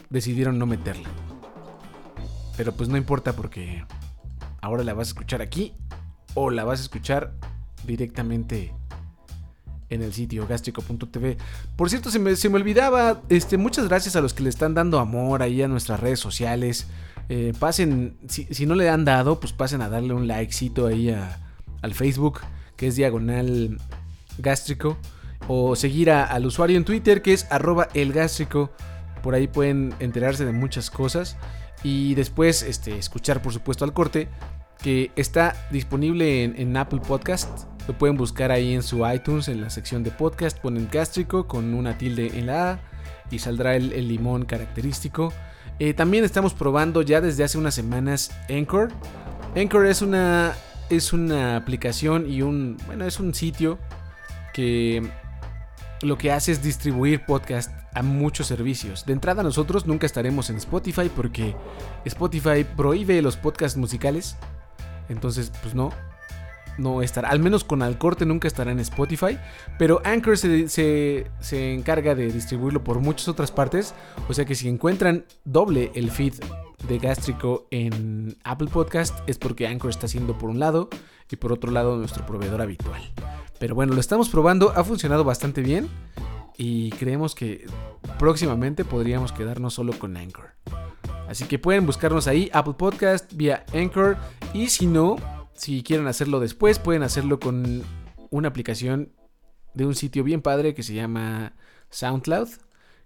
decidieron 0.09 0.59
no 0.59 0.66
meterla. 0.66 1.09
Pero 2.57 2.73
pues 2.73 2.88
no 2.88 2.97
importa 2.97 3.35
porque 3.35 3.85
ahora 4.62 4.83
la 4.85 4.94
vas 4.94 5.09
a 5.09 5.11
escuchar 5.11 5.42
aquí 5.42 5.75
o 6.35 6.51
la 6.51 6.64
vas 6.64 6.81
a 6.81 6.83
escuchar 6.83 7.35
directamente 7.88 8.72
en 9.90 10.03
el 10.03 10.12
sitio 10.12 10.46
gástrico.tv. 10.46 11.37
Por 11.77 11.90
cierto, 11.90 12.11
se 12.11 12.18
me, 12.18 12.57
olvidaba, 12.57 13.22
este, 13.29 13.57
muchas 13.57 13.88
gracias 13.88 14.16
a 14.16 14.20
los 14.20 14.35
que 14.35 14.42
le 14.42 14.51
están 14.51 14.74
dando 14.74 15.01
amor 15.01 15.42
ahí 15.42 15.62
a 15.62 15.68
nuestras 15.68 15.98
redes 15.98 16.20
sociales. 16.20 16.87
Eh, 17.29 17.53
pasen, 17.59 18.16
si, 18.29 18.66
no 18.66 18.74
le 18.74 18.88
han 18.88 19.05
dado, 19.05 19.40
pues 19.40 19.53
pasen 19.53 19.83
a 19.83 19.88
darle 19.88 20.14
un 20.14 20.27
likecito 20.27 20.87
ahí 20.87 21.14
al 21.83 21.94
Facebook, 21.94 22.40
que 22.77 22.87
es 22.87 22.96
diagonal 22.96 23.79
gástrico. 24.38 24.96
O 25.46 25.77
seguir 25.77 26.11
al 26.11 26.44
usuario 26.44 26.77
en 26.77 26.85
Twitter, 26.85 27.22
que 27.22 27.33
es 27.33 27.46
arroba 27.51 27.88
elgástrico. 27.94 28.70
Por 29.22 29.35
ahí 29.35 29.48
pueden 29.48 29.94
enterarse 29.98 30.44
de 30.44 30.53
muchas 30.53 30.90
cosas. 30.90 31.37
Y 31.83 32.14
después 32.14 32.62
este, 32.62 32.98
escuchar, 32.98 33.40
por 33.40 33.53
supuesto, 33.53 33.85
al 33.85 33.94
corte, 33.94 34.29
que 34.83 35.11
está 35.16 35.55
disponible 35.70 36.44
en, 36.44 36.77
Apple 36.77 37.01
Podcast. 37.01 37.66
Lo 37.88 37.96
pueden 37.96 38.18
buscar 38.18 38.53
ahí 38.53 38.74
en 38.74 38.83
su 38.83 39.09
iTunes, 39.09 39.48
en 39.48 39.62
la 39.62 39.70
sección 39.70 40.05
de 40.05 40.11
podcast. 40.11 40.59
Ponen 40.59 40.90
gástrico 40.92 41.48
con 41.48 41.72
una 41.72 41.96
tilde 41.96 42.38
en 42.38 42.46
la 42.46 42.72
A 42.72 42.81
y 43.31 43.38
saldrá 43.38 43.77
el, 43.77 44.07
limón 44.07 44.44
característico. 44.44 45.33
Eh, 45.79 45.94
también 45.94 46.22
estamos 46.22 46.53
probando 46.53 47.01
ya 47.01 47.22
desde 47.22 47.44
hace 47.44 47.57
unas 47.57 47.74
semanas 47.74 48.31
Anchor. 48.51 48.90
Anchor 49.57 49.87
es 49.87 50.03
una, 50.03 50.55
es 50.90 51.14
una 51.14 51.57
aplicación 51.57 52.31
y 52.31 52.42
un, 52.42 52.77
bueno, 52.87 53.07
es 53.07 53.20
un 53.20 53.33
sitio 53.33 53.79
que 54.53 55.11
lo 56.03 56.18
que 56.18 56.31
hace 56.31 56.53
es 56.53 56.62
distribuir 56.62 57.24
podcast 57.24 57.72
a 57.94 58.03
muchos 58.03 58.46
servicios. 58.46 59.07
De 59.07 59.14
entrada 59.14 59.42
nosotros 59.42 59.87
nunca 59.87 60.05
estaremos 60.05 60.51
en 60.51 60.57
Spotify 60.57 61.11
porque 61.14 61.57
Spotify 62.05 62.66
prohíbe 62.77 63.22
los 63.22 63.38
podcasts 63.38 63.79
musicales. 63.79 64.37
Entonces, 65.09 65.51
pues 65.62 65.74
no, 65.74 65.90
no 66.79 67.03
estará. 67.03 67.29
Al 67.29 67.41
menos 67.41 67.64
con 67.64 67.83
Al 67.83 67.99
Corte 67.99 68.25
nunca 68.25 68.49
estará 68.49 68.73
en 68.73 68.81
Spotify. 68.81 69.38
Pero 69.79 70.01
Anchor 70.05 70.38
se, 70.38 70.69
se, 70.69 71.75
encarga 71.75 72.14
de 72.14 72.33
distribuirlo 72.33 72.83
por 72.83 73.01
muchas 73.01 73.29
otras 73.29 73.51
partes. 73.51 73.95
O 74.29 74.35
sea 74.35 74.45
que 74.45 74.55
si 74.55 74.69
encuentran 74.69 75.25
doble 75.45 75.91
el 75.95 76.11
feed 76.11 76.35
de 76.88 76.99
Gástrico 76.99 77.67
en 77.71 78.37
Apple 78.45 78.69
Podcast 78.73 79.19
es 79.29 79.37
porque 79.37 79.67
Anchor 79.67 79.91
está 79.91 80.07
haciendo 80.07 80.38
por 80.38 80.49
un 80.49 80.61
lado 80.61 80.88
y 81.31 81.37
por 81.37 81.53
otro 81.53 81.71
lado 81.71 81.97
nuestro 81.97 82.25
proveedor 82.25 82.62
habitual. 82.62 83.03
Pero 83.59 83.75
bueno, 83.75 83.93
lo 83.93 84.01
estamos 84.01 84.29
probando, 84.29 84.73
ha 84.75 84.85
funcionado 84.85 85.25
bastante 85.25 85.61
bien 85.61 85.88
y 86.57 86.91
creemos 86.91 87.35
que 87.35 87.67
próximamente 88.19 88.85
podríamos 88.85 89.33
quedarnos 89.33 89.75
solo 89.75 89.93
con 89.99 90.17
Anchor. 90.17 90.53
Así 91.29 91.45
que 91.45 91.59
pueden 91.59 91.85
buscarnos 91.85 92.27
ahí, 92.27 92.49
Apple 92.55 92.75
Podcast, 92.79 93.33
vía 93.35 93.64
Anchor. 93.75 94.17
Y 94.55 94.69
si 94.69 94.87
no, 94.87 95.17
si 95.59 95.83
quieren 95.83 96.07
hacerlo 96.07 96.38
después, 96.38 96.79
pueden 96.79 97.03
hacerlo 97.03 97.40
con 97.40 97.83
una 98.31 98.49
aplicación 98.49 99.12
de 99.75 99.87
un 99.87 99.97
sitio 99.97 100.23
bien 100.23 100.40
padre 100.40 100.73
que 100.73 100.85
se 100.85 100.94
llama 100.94 101.55
SoundCloud. 101.90 102.49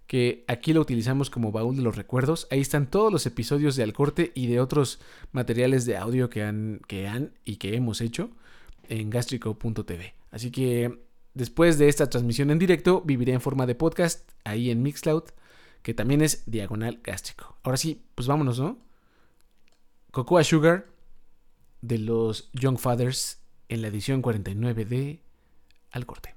Que 0.05 0.45
aquí 0.47 0.73
lo 0.73 0.81
utilizamos 0.81 1.31
como 1.31 1.51
baúl 1.51 1.75
de 1.75 1.81
los 1.81 1.95
recuerdos. 1.95 2.47
Ahí 2.51 2.59
están 2.61 2.91
todos 2.91 3.11
los 3.11 3.25
episodios 3.25 3.75
de 3.75 3.83
Al 3.83 3.93
Corte 3.93 4.31
y 4.35 4.47
de 4.47 4.59
otros 4.59 4.99
materiales 5.31 5.85
de 5.85 5.97
audio 5.97 6.29
que 6.29 6.43
han, 6.43 6.81
que 6.87 7.07
han 7.07 7.33
y 7.43 7.55
que 7.55 7.75
hemos 7.75 8.01
hecho 8.01 8.29
en 8.87 9.09
gastrico.tv. 9.09 10.13
Así 10.29 10.51
que 10.51 10.99
después 11.33 11.79
de 11.79 11.87
esta 11.87 12.07
transmisión 12.07 12.51
en 12.51 12.59
directo, 12.59 13.01
viviré 13.01 13.33
en 13.33 13.41
forma 13.41 13.65
de 13.65 13.73
podcast 13.73 14.29
ahí 14.43 14.69
en 14.69 14.83
Mixcloud, 14.83 15.23
que 15.81 15.95
también 15.95 16.21
es 16.21 16.43
diagonal 16.45 16.99
gástrico. 17.03 17.57
Ahora 17.63 17.77
sí, 17.77 18.03
pues 18.13 18.27
vámonos, 18.27 18.59
¿no? 18.59 18.77
Cocoa 20.11 20.43
Sugar 20.43 20.92
de 21.83 21.99
los 21.99 22.49
Young 22.53 22.79
Fathers 22.79 23.39
en 23.67 23.81
la 23.81 23.89
edición 23.89 24.21
49 24.21 24.85
de 24.85 25.19
Al 25.91 26.05
Corte. 26.05 26.33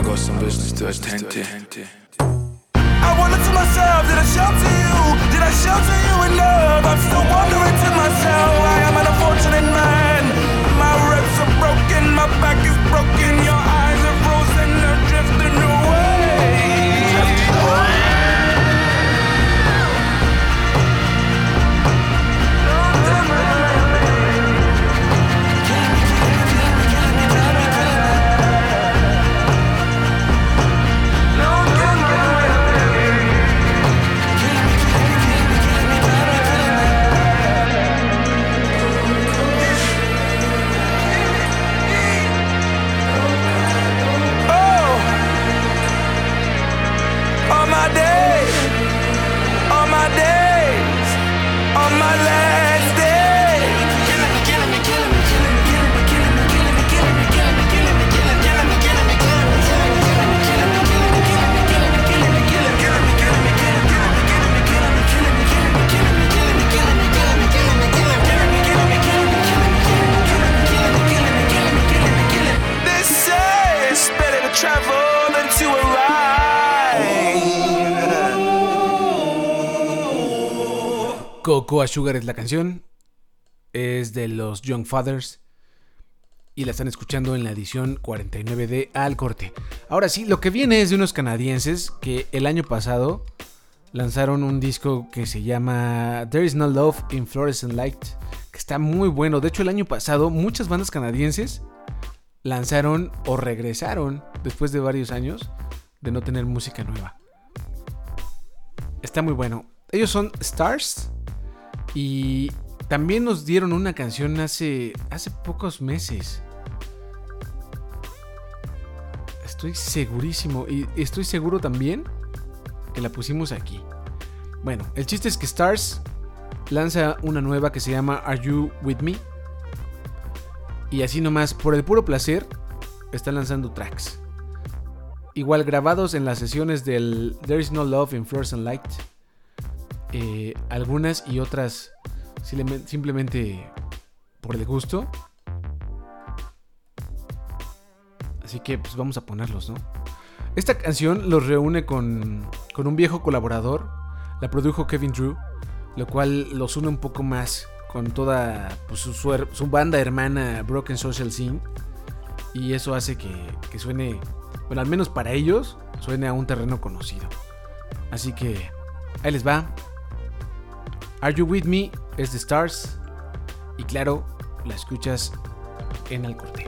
I 0.00 0.02
got 0.02 0.18
some 0.18 0.38
business 0.38 0.72
to 0.72 0.88
attend 0.88 1.30
to. 1.30 1.44
I 2.86 3.18
wonder 3.20 3.36
to 3.36 3.52
myself, 3.52 4.08
did 4.08 4.16
I 4.16 4.24
shelter 4.24 4.72
you? 4.80 4.96
Did 5.28 5.42
I 5.44 5.52
shelter 5.52 5.98
you 6.08 6.32
enough? 6.32 6.86
I'm 6.88 7.00
still 7.04 7.26
wondering 7.28 7.76
to 7.84 7.90
myself, 8.00 8.52
I 8.64 8.78
am 8.88 8.96
an 8.96 9.06
unfortunate 9.12 9.70
man. 9.76 9.99
Cocoa 81.70 81.86
Sugar 81.86 82.16
es 82.16 82.24
la 82.24 82.34
canción. 82.34 82.82
Es 83.72 84.12
de 84.12 84.26
los 84.26 84.60
Young 84.62 84.84
Fathers. 84.84 85.38
Y 86.56 86.64
la 86.64 86.72
están 86.72 86.88
escuchando 86.88 87.36
en 87.36 87.44
la 87.44 87.52
edición 87.52 87.96
49 88.02 88.66
de 88.66 88.90
Al 88.92 89.16
Corte. 89.16 89.52
Ahora 89.88 90.08
sí, 90.08 90.24
lo 90.24 90.40
que 90.40 90.50
viene 90.50 90.82
es 90.82 90.90
de 90.90 90.96
unos 90.96 91.12
canadienses 91.12 91.92
que 91.92 92.26
el 92.32 92.46
año 92.46 92.64
pasado 92.64 93.24
lanzaron 93.92 94.42
un 94.42 94.58
disco 94.58 95.06
que 95.12 95.26
se 95.26 95.44
llama 95.44 96.26
There 96.28 96.44
is 96.44 96.56
No 96.56 96.66
Love 96.66 97.04
in 97.12 97.28
Fluorescent 97.28 97.74
Light. 97.74 98.04
Que 98.50 98.58
está 98.58 98.80
muy 98.80 99.08
bueno. 99.08 99.38
De 99.38 99.46
hecho, 99.46 99.62
el 99.62 99.68
año 99.68 99.84
pasado 99.84 100.28
muchas 100.28 100.66
bandas 100.66 100.90
canadienses 100.90 101.62
lanzaron 102.42 103.12
o 103.26 103.36
regresaron 103.36 104.24
después 104.42 104.72
de 104.72 104.80
varios 104.80 105.12
años 105.12 105.48
de 106.00 106.10
no 106.10 106.20
tener 106.20 106.46
música 106.46 106.82
nueva. 106.82 107.20
Está 109.02 109.22
muy 109.22 109.34
bueno. 109.34 109.70
Ellos 109.92 110.10
son 110.10 110.32
Stars 110.40 111.12
y 111.94 112.50
también 112.88 113.24
nos 113.24 113.44
dieron 113.44 113.72
una 113.72 113.92
canción 113.92 114.38
hace, 114.40 114.92
hace 115.10 115.30
pocos 115.30 115.80
meses. 115.80 116.42
Estoy 119.44 119.74
segurísimo 119.74 120.66
y 120.68 120.86
estoy 120.96 121.24
seguro 121.24 121.60
también 121.60 122.04
que 122.94 123.00
la 123.00 123.10
pusimos 123.10 123.52
aquí. 123.52 123.80
Bueno, 124.62 124.84
el 124.94 125.06
chiste 125.06 125.28
es 125.28 125.36
que 125.36 125.46
Stars 125.46 126.00
lanza 126.70 127.16
una 127.22 127.40
nueva 127.40 127.72
que 127.72 127.80
se 127.80 127.90
llama 127.90 128.16
Are 128.16 128.40
You 128.40 128.70
With 128.82 128.98
Me? 129.00 129.16
Y 130.90 131.02
así 131.02 131.20
nomás, 131.20 131.54
por 131.54 131.74
el 131.74 131.84
puro 131.84 132.04
placer, 132.04 132.46
está 133.12 133.32
lanzando 133.32 133.70
tracks. 133.72 134.18
Igual 135.34 135.64
grabados 135.64 136.14
en 136.14 136.24
las 136.24 136.38
sesiones 136.38 136.84
del 136.84 137.36
There 137.46 137.60
is 137.60 137.70
No 137.70 137.84
Love 137.84 138.14
in 138.14 138.26
Flowers 138.26 138.52
and 138.52 138.64
Light. 138.64 138.82
Eh, 140.12 140.54
algunas 140.68 141.24
y 141.26 141.38
otras 141.38 141.92
simplemente 142.42 143.70
por 144.40 144.56
el 144.56 144.64
gusto. 144.64 145.08
Así 148.42 148.60
que 148.60 148.78
pues 148.78 148.96
vamos 148.96 149.16
a 149.16 149.26
ponerlos, 149.26 149.70
¿no? 149.70 149.76
Esta 150.56 150.76
canción 150.78 151.30
los 151.30 151.46
reúne 151.46 151.86
con, 151.86 152.44
con 152.74 152.88
un 152.88 152.96
viejo 152.96 153.22
colaborador. 153.22 153.88
La 154.40 154.50
produjo 154.50 154.86
Kevin 154.86 155.12
Drew, 155.12 155.36
lo 155.96 156.06
cual 156.06 156.50
los 156.58 156.76
une 156.76 156.88
un 156.88 156.96
poco 156.96 157.22
más 157.22 157.68
con 157.92 158.10
toda 158.10 158.68
pues, 158.88 159.00
su, 159.00 159.66
banda 159.68 160.00
hermana 160.00 160.62
Broken 160.62 160.96
Social 160.96 161.30
Scene. 161.30 161.60
Y 162.52 162.72
eso 162.72 162.94
hace 162.94 163.16
que, 163.16 163.30
que 163.70 163.78
suene, 163.78 164.18
bueno, 164.66 164.80
al 164.80 164.88
menos 164.88 165.08
para 165.08 165.30
ellos, 165.30 165.76
suene 166.00 166.26
a 166.26 166.32
un 166.32 166.46
terreno 166.46 166.80
conocido. 166.80 167.28
Así 168.10 168.32
que 168.32 168.70
ahí 169.22 169.30
les 169.30 169.46
va. 169.46 169.72
Are 171.22 171.34
You 171.34 171.44
With 171.44 171.64
Me 171.64 171.90
es 172.16 172.32
de 172.32 172.38
Stars. 172.38 172.98
Y 173.76 173.84
claro, 173.84 174.24
la 174.64 174.74
escuchas 174.74 175.32
en 176.08 176.24
el 176.24 176.36
corte. 176.36 176.64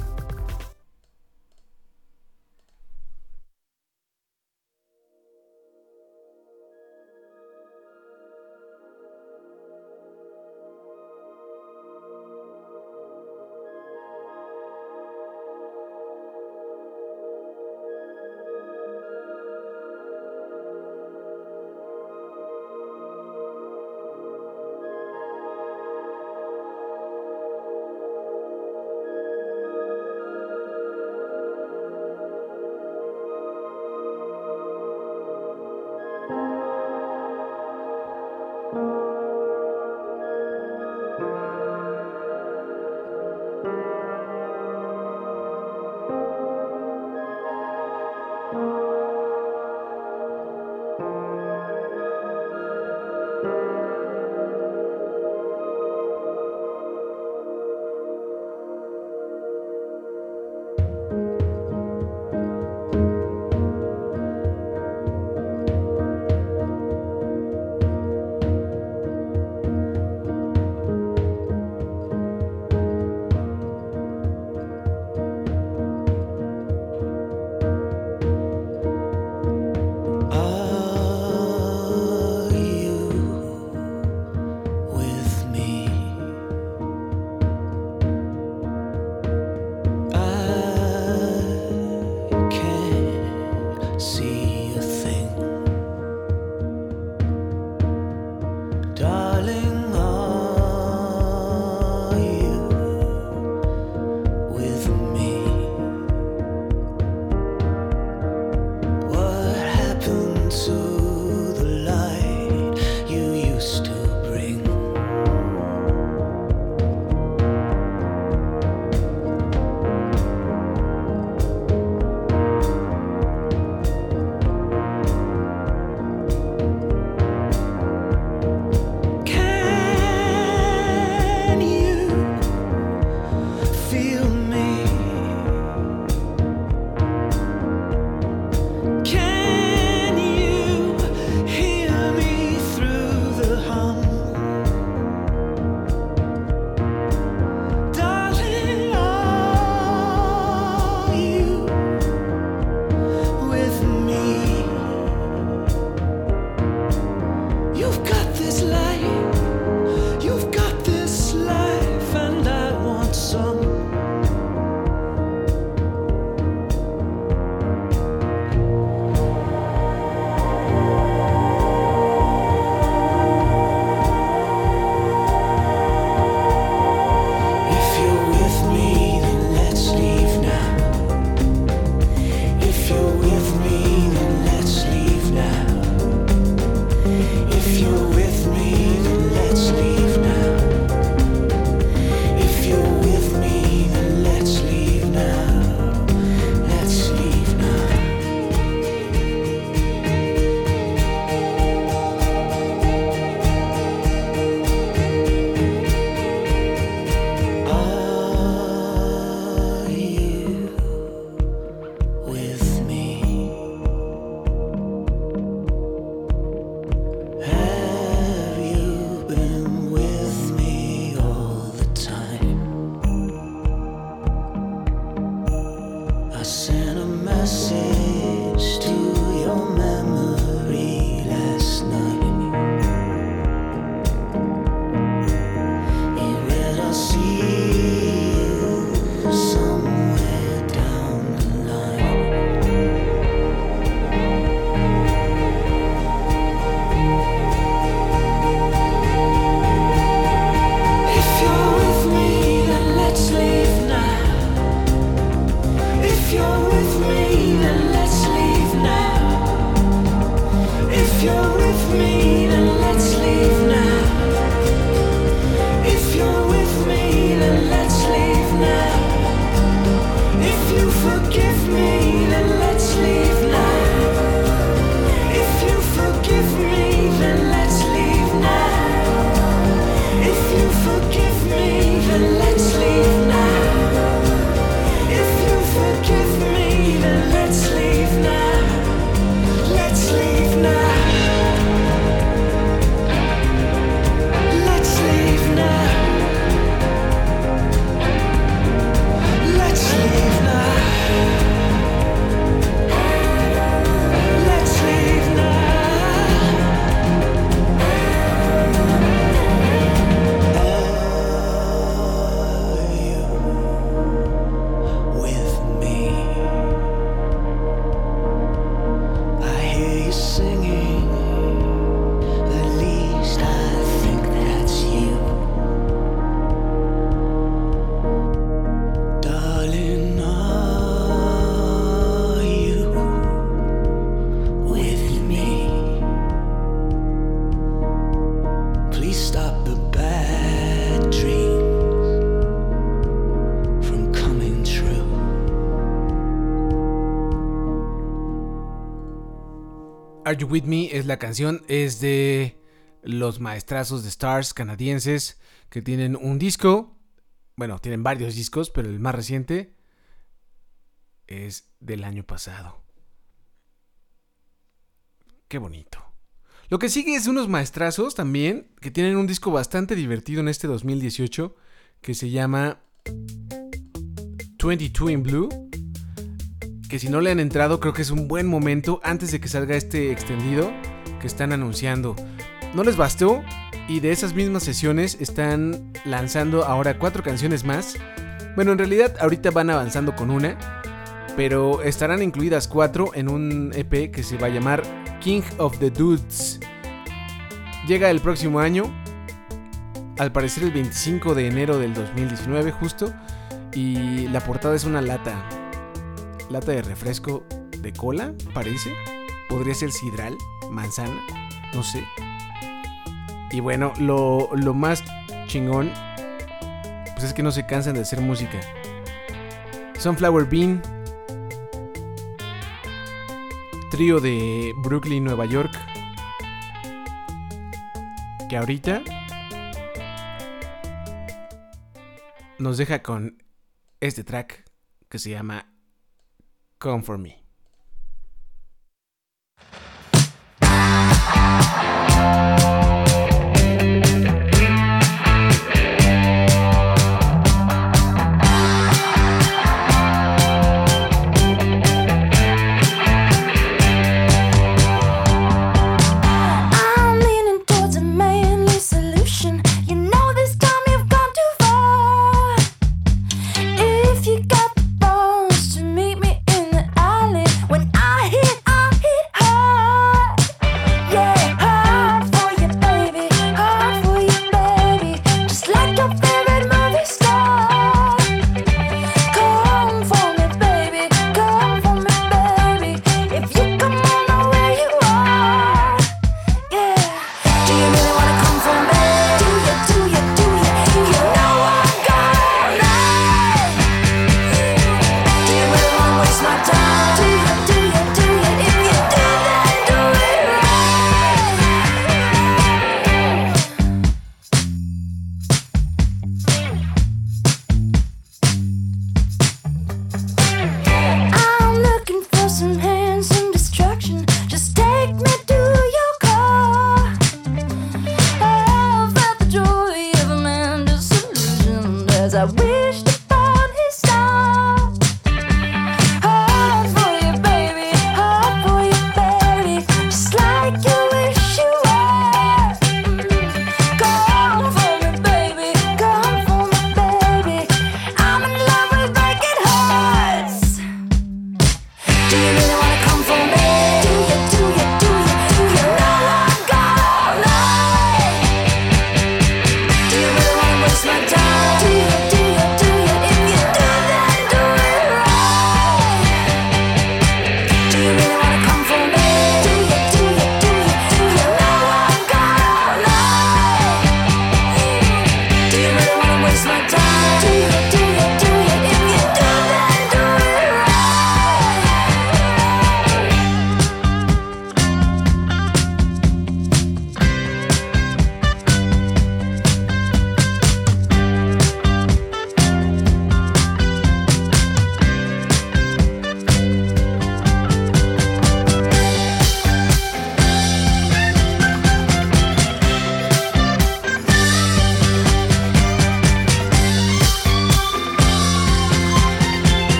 Are 350.32 350.40
You 350.40 350.46
With 350.46 350.64
Me 350.64 350.88
es 350.96 351.04
la 351.04 351.18
canción, 351.18 351.62
es 351.68 352.00
de 352.00 352.56
los 353.02 353.38
maestrazos 353.38 354.02
de 354.02 354.08
Stars 354.08 354.54
canadienses 354.54 355.38
que 355.68 355.82
tienen 355.82 356.16
un 356.16 356.38
disco, 356.38 356.96
bueno, 357.54 357.78
tienen 357.80 358.02
varios 358.02 358.34
discos, 358.34 358.70
pero 358.70 358.88
el 358.88 358.98
más 358.98 359.14
reciente 359.14 359.74
es 361.26 361.68
del 361.80 362.04
año 362.04 362.24
pasado. 362.24 362.82
Qué 365.48 365.58
bonito. 365.58 366.02
Lo 366.70 366.78
que 366.78 366.88
sigue 366.88 367.14
es 367.14 367.26
unos 367.26 367.50
maestrazos 367.50 368.14
también 368.14 368.70
que 368.80 368.90
tienen 368.90 369.18
un 369.18 369.26
disco 369.26 369.50
bastante 369.50 369.94
divertido 369.94 370.40
en 370.40 370.48
este 370.48 370.66
2018 370.66 371.54
que 372.00 372.14
se 372.14 372.30
llama 372.30 372.80
22 374.64 375.10
in 375.10 375.22
Blue. 375.24 375.71
Que 376.92 376.98
si 376.98 377.08
no 377.08 377.22
le 377.22 377.30
han 377.30 377.40
entrado 377.40 377.80
creo 377.80 377.94
que 377.94 378.02
es 378.02 378.10
un 378.10 378.28
buen 378.28 378.46
momento 378.46 379.00
antes 379.02 379.32
de 379.32 379.40
que 379.40 379.48
salga 379.48 379.76
este 379.76 380.12
extendido 380.12 380.70
que 381.22 381.26
están 381.26 381.54
anunciando. 381.54 382.14
No 382.74 382.84
les 382.84 382.98
bastó 382.98 383.42
y 383.88 384.00
de 384.00 384.12
esas 384.12 384.34
mismas 384.34 384.62
sesiones 384.62 385.16
están 385.18 385.90
lanzando 386.04 386.66
ahora 386.66 386.98
cuatro 386.98 387.22
canciones 387.22 387.64
más. 387.64 387.96
Bueno, 388.56 388.72
en 388.72 388.78
realidad 388.78 389.16
ahorita 389.20 389.50
van 389.52 389.70
avanzando 389.70 390.14
con 390.14 390.30
una, 390.30 390.82
pero 391.34 391.80
estarán 391.80 392.22
incluidas 392.22 392.68
cuatro 392.68 393.12
en 393.14 393.30
un 393.30 393.72
EP 393.74 394.10
que 394.10 394.22
se 394.22 394.36
va 394.36 394.48
a 394.48 394.50
llamar 394.50 394.82
King 395.18 395.40
of 395.56 395.78
the 395.78 395.90
Dudes. 395.90 396.60
Llega 397.88 398.10
el 398.10 398.20
próximo 398.20 398.60
año, 398.60 398.84
al 400.18 400.30
parecer 400.30 400.64
el 400.64 400.72
25 400.72 401.34
de 401.34 401.46
enero 401.46 401.78
del 401.78 401.94
2019 401.94 402.70
justo, 402.70 403.14
y 403.72 404.28
la 404.28 404.40
portada 404.40 404.74
es 404.74 404.84
una 404.84 405.00
lata, 405.00 405.42
lata 406.52 406.72
de 406.72 406.82
refresco 406.82 407.44
de 407.78 407.92
cola, 407.92 408.34
parece. 408.52 408.94
Podría 409.48 409.74
ser 409.74 409.90
sidral, 409.90 410.36
manzana, 410.70 411.20
no 411.74 411.82
sé. 411.82 412.06
Y 413.50 413.60
bueno, 413.60 413.92
lo, 413.98 414.50
lo 414.54 414.74
más 414.74 415.02
chingón, 415.46 415.90
pues 417.14 417.24
es 417.24 417.34
que 417.34 417.42
no 417.42 417.50
se 417.50 417.66
cansan 417.66 417.94
de 417.94 418.00
hacer 418.00 418.20
música. 418.20 418.60
Sunflower 419.98 420.46
Bean, 420.46 420.82
trío 423.90 424.20
de 424.20 424.72
Brooklyn, 424.82 425.24
Nueva 425.24 425.46
York, 425.46 425.72
que 428.48 428.56
ahorita 428.56 429.02
nos 432.58 432.76
deja 432.76 433.02
con 433.02 433.42
este 434.00 434.24
track 434.24 434.64
que 435.08 435.18
se 435.18 435.30
llama 435.30 435.71
Come 436.82 437.02
For 437.02 437.16
Me. 437.16 437.41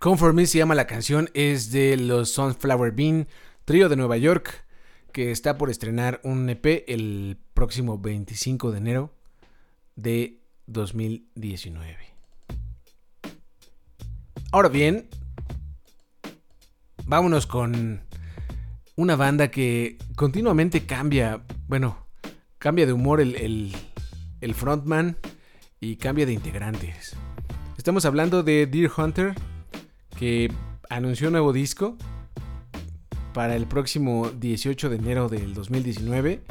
Come 0.00 0.16
For 0.16 0.32
Me 0.32 0.46
se 0.46 0.56
llama 0.58 0.74
la 0.74 0.86
canción, 0.86 1.28
es 1.34 1.70
de 1.72 1.96
los 1.98 2.30
Sunflower 2.32 2.92
Bean, 2.92 3.28
trío 3.66 3.88
de 3.90 3.96
Nueva 3.96 4.16
York, 4.16 4.64
que 5.12 5.30
está 5.30 5.58
por 5.58 5.68
estrenar 5.70 6.20
un 6.24 6.48
EP 6.48 6.84
el 6.88 7.36
próximo 7.52 7.98
25 7.98 8.70
de 8.72 8.78
enero 8.78 9.12
de 9.96 10.38
2019. 10.66 11.98
Ahora 14.52 14.70
bien, 14.70 15.06
vámonos 17.04 17.46
con 17.46 18.00
una 18.96 19.16
banda 19.16 19.50
que 19.50 19.98
continuamente 20.16 20.86
cambia, 20.86 21.44
bueno, 21.68 22.06
cambia 22.58 22.86
de 22.86 22.94
humor 22.94 23.20
el, 23.20 23.36
el- 23.36 23.76
el 24.40 24.54
frontman 24.54 25.18
y 25.78 25.96
cambia 25.96 26.24
de 26.24 26.32
integrantes. 26.32 27.14
Estamos 27.76 28.06
hablando 28.06 28.42
de 28.42 28.66
Deer 28.66 28.90
Hunter, 28.96 29.34
que 30.20 30.52
anunció 30.90 31.28
un 31.28 31.32
nuevo 31.32 31.52
disco 31.54 31.96
para 33.32 33.56
el 33.56 33.66
próximo 33.66 34.28
18 34.28 34.90
de 34.90 34.96
enero 34.96 35.28
del 35.30 35.54
2019 35.54 36.42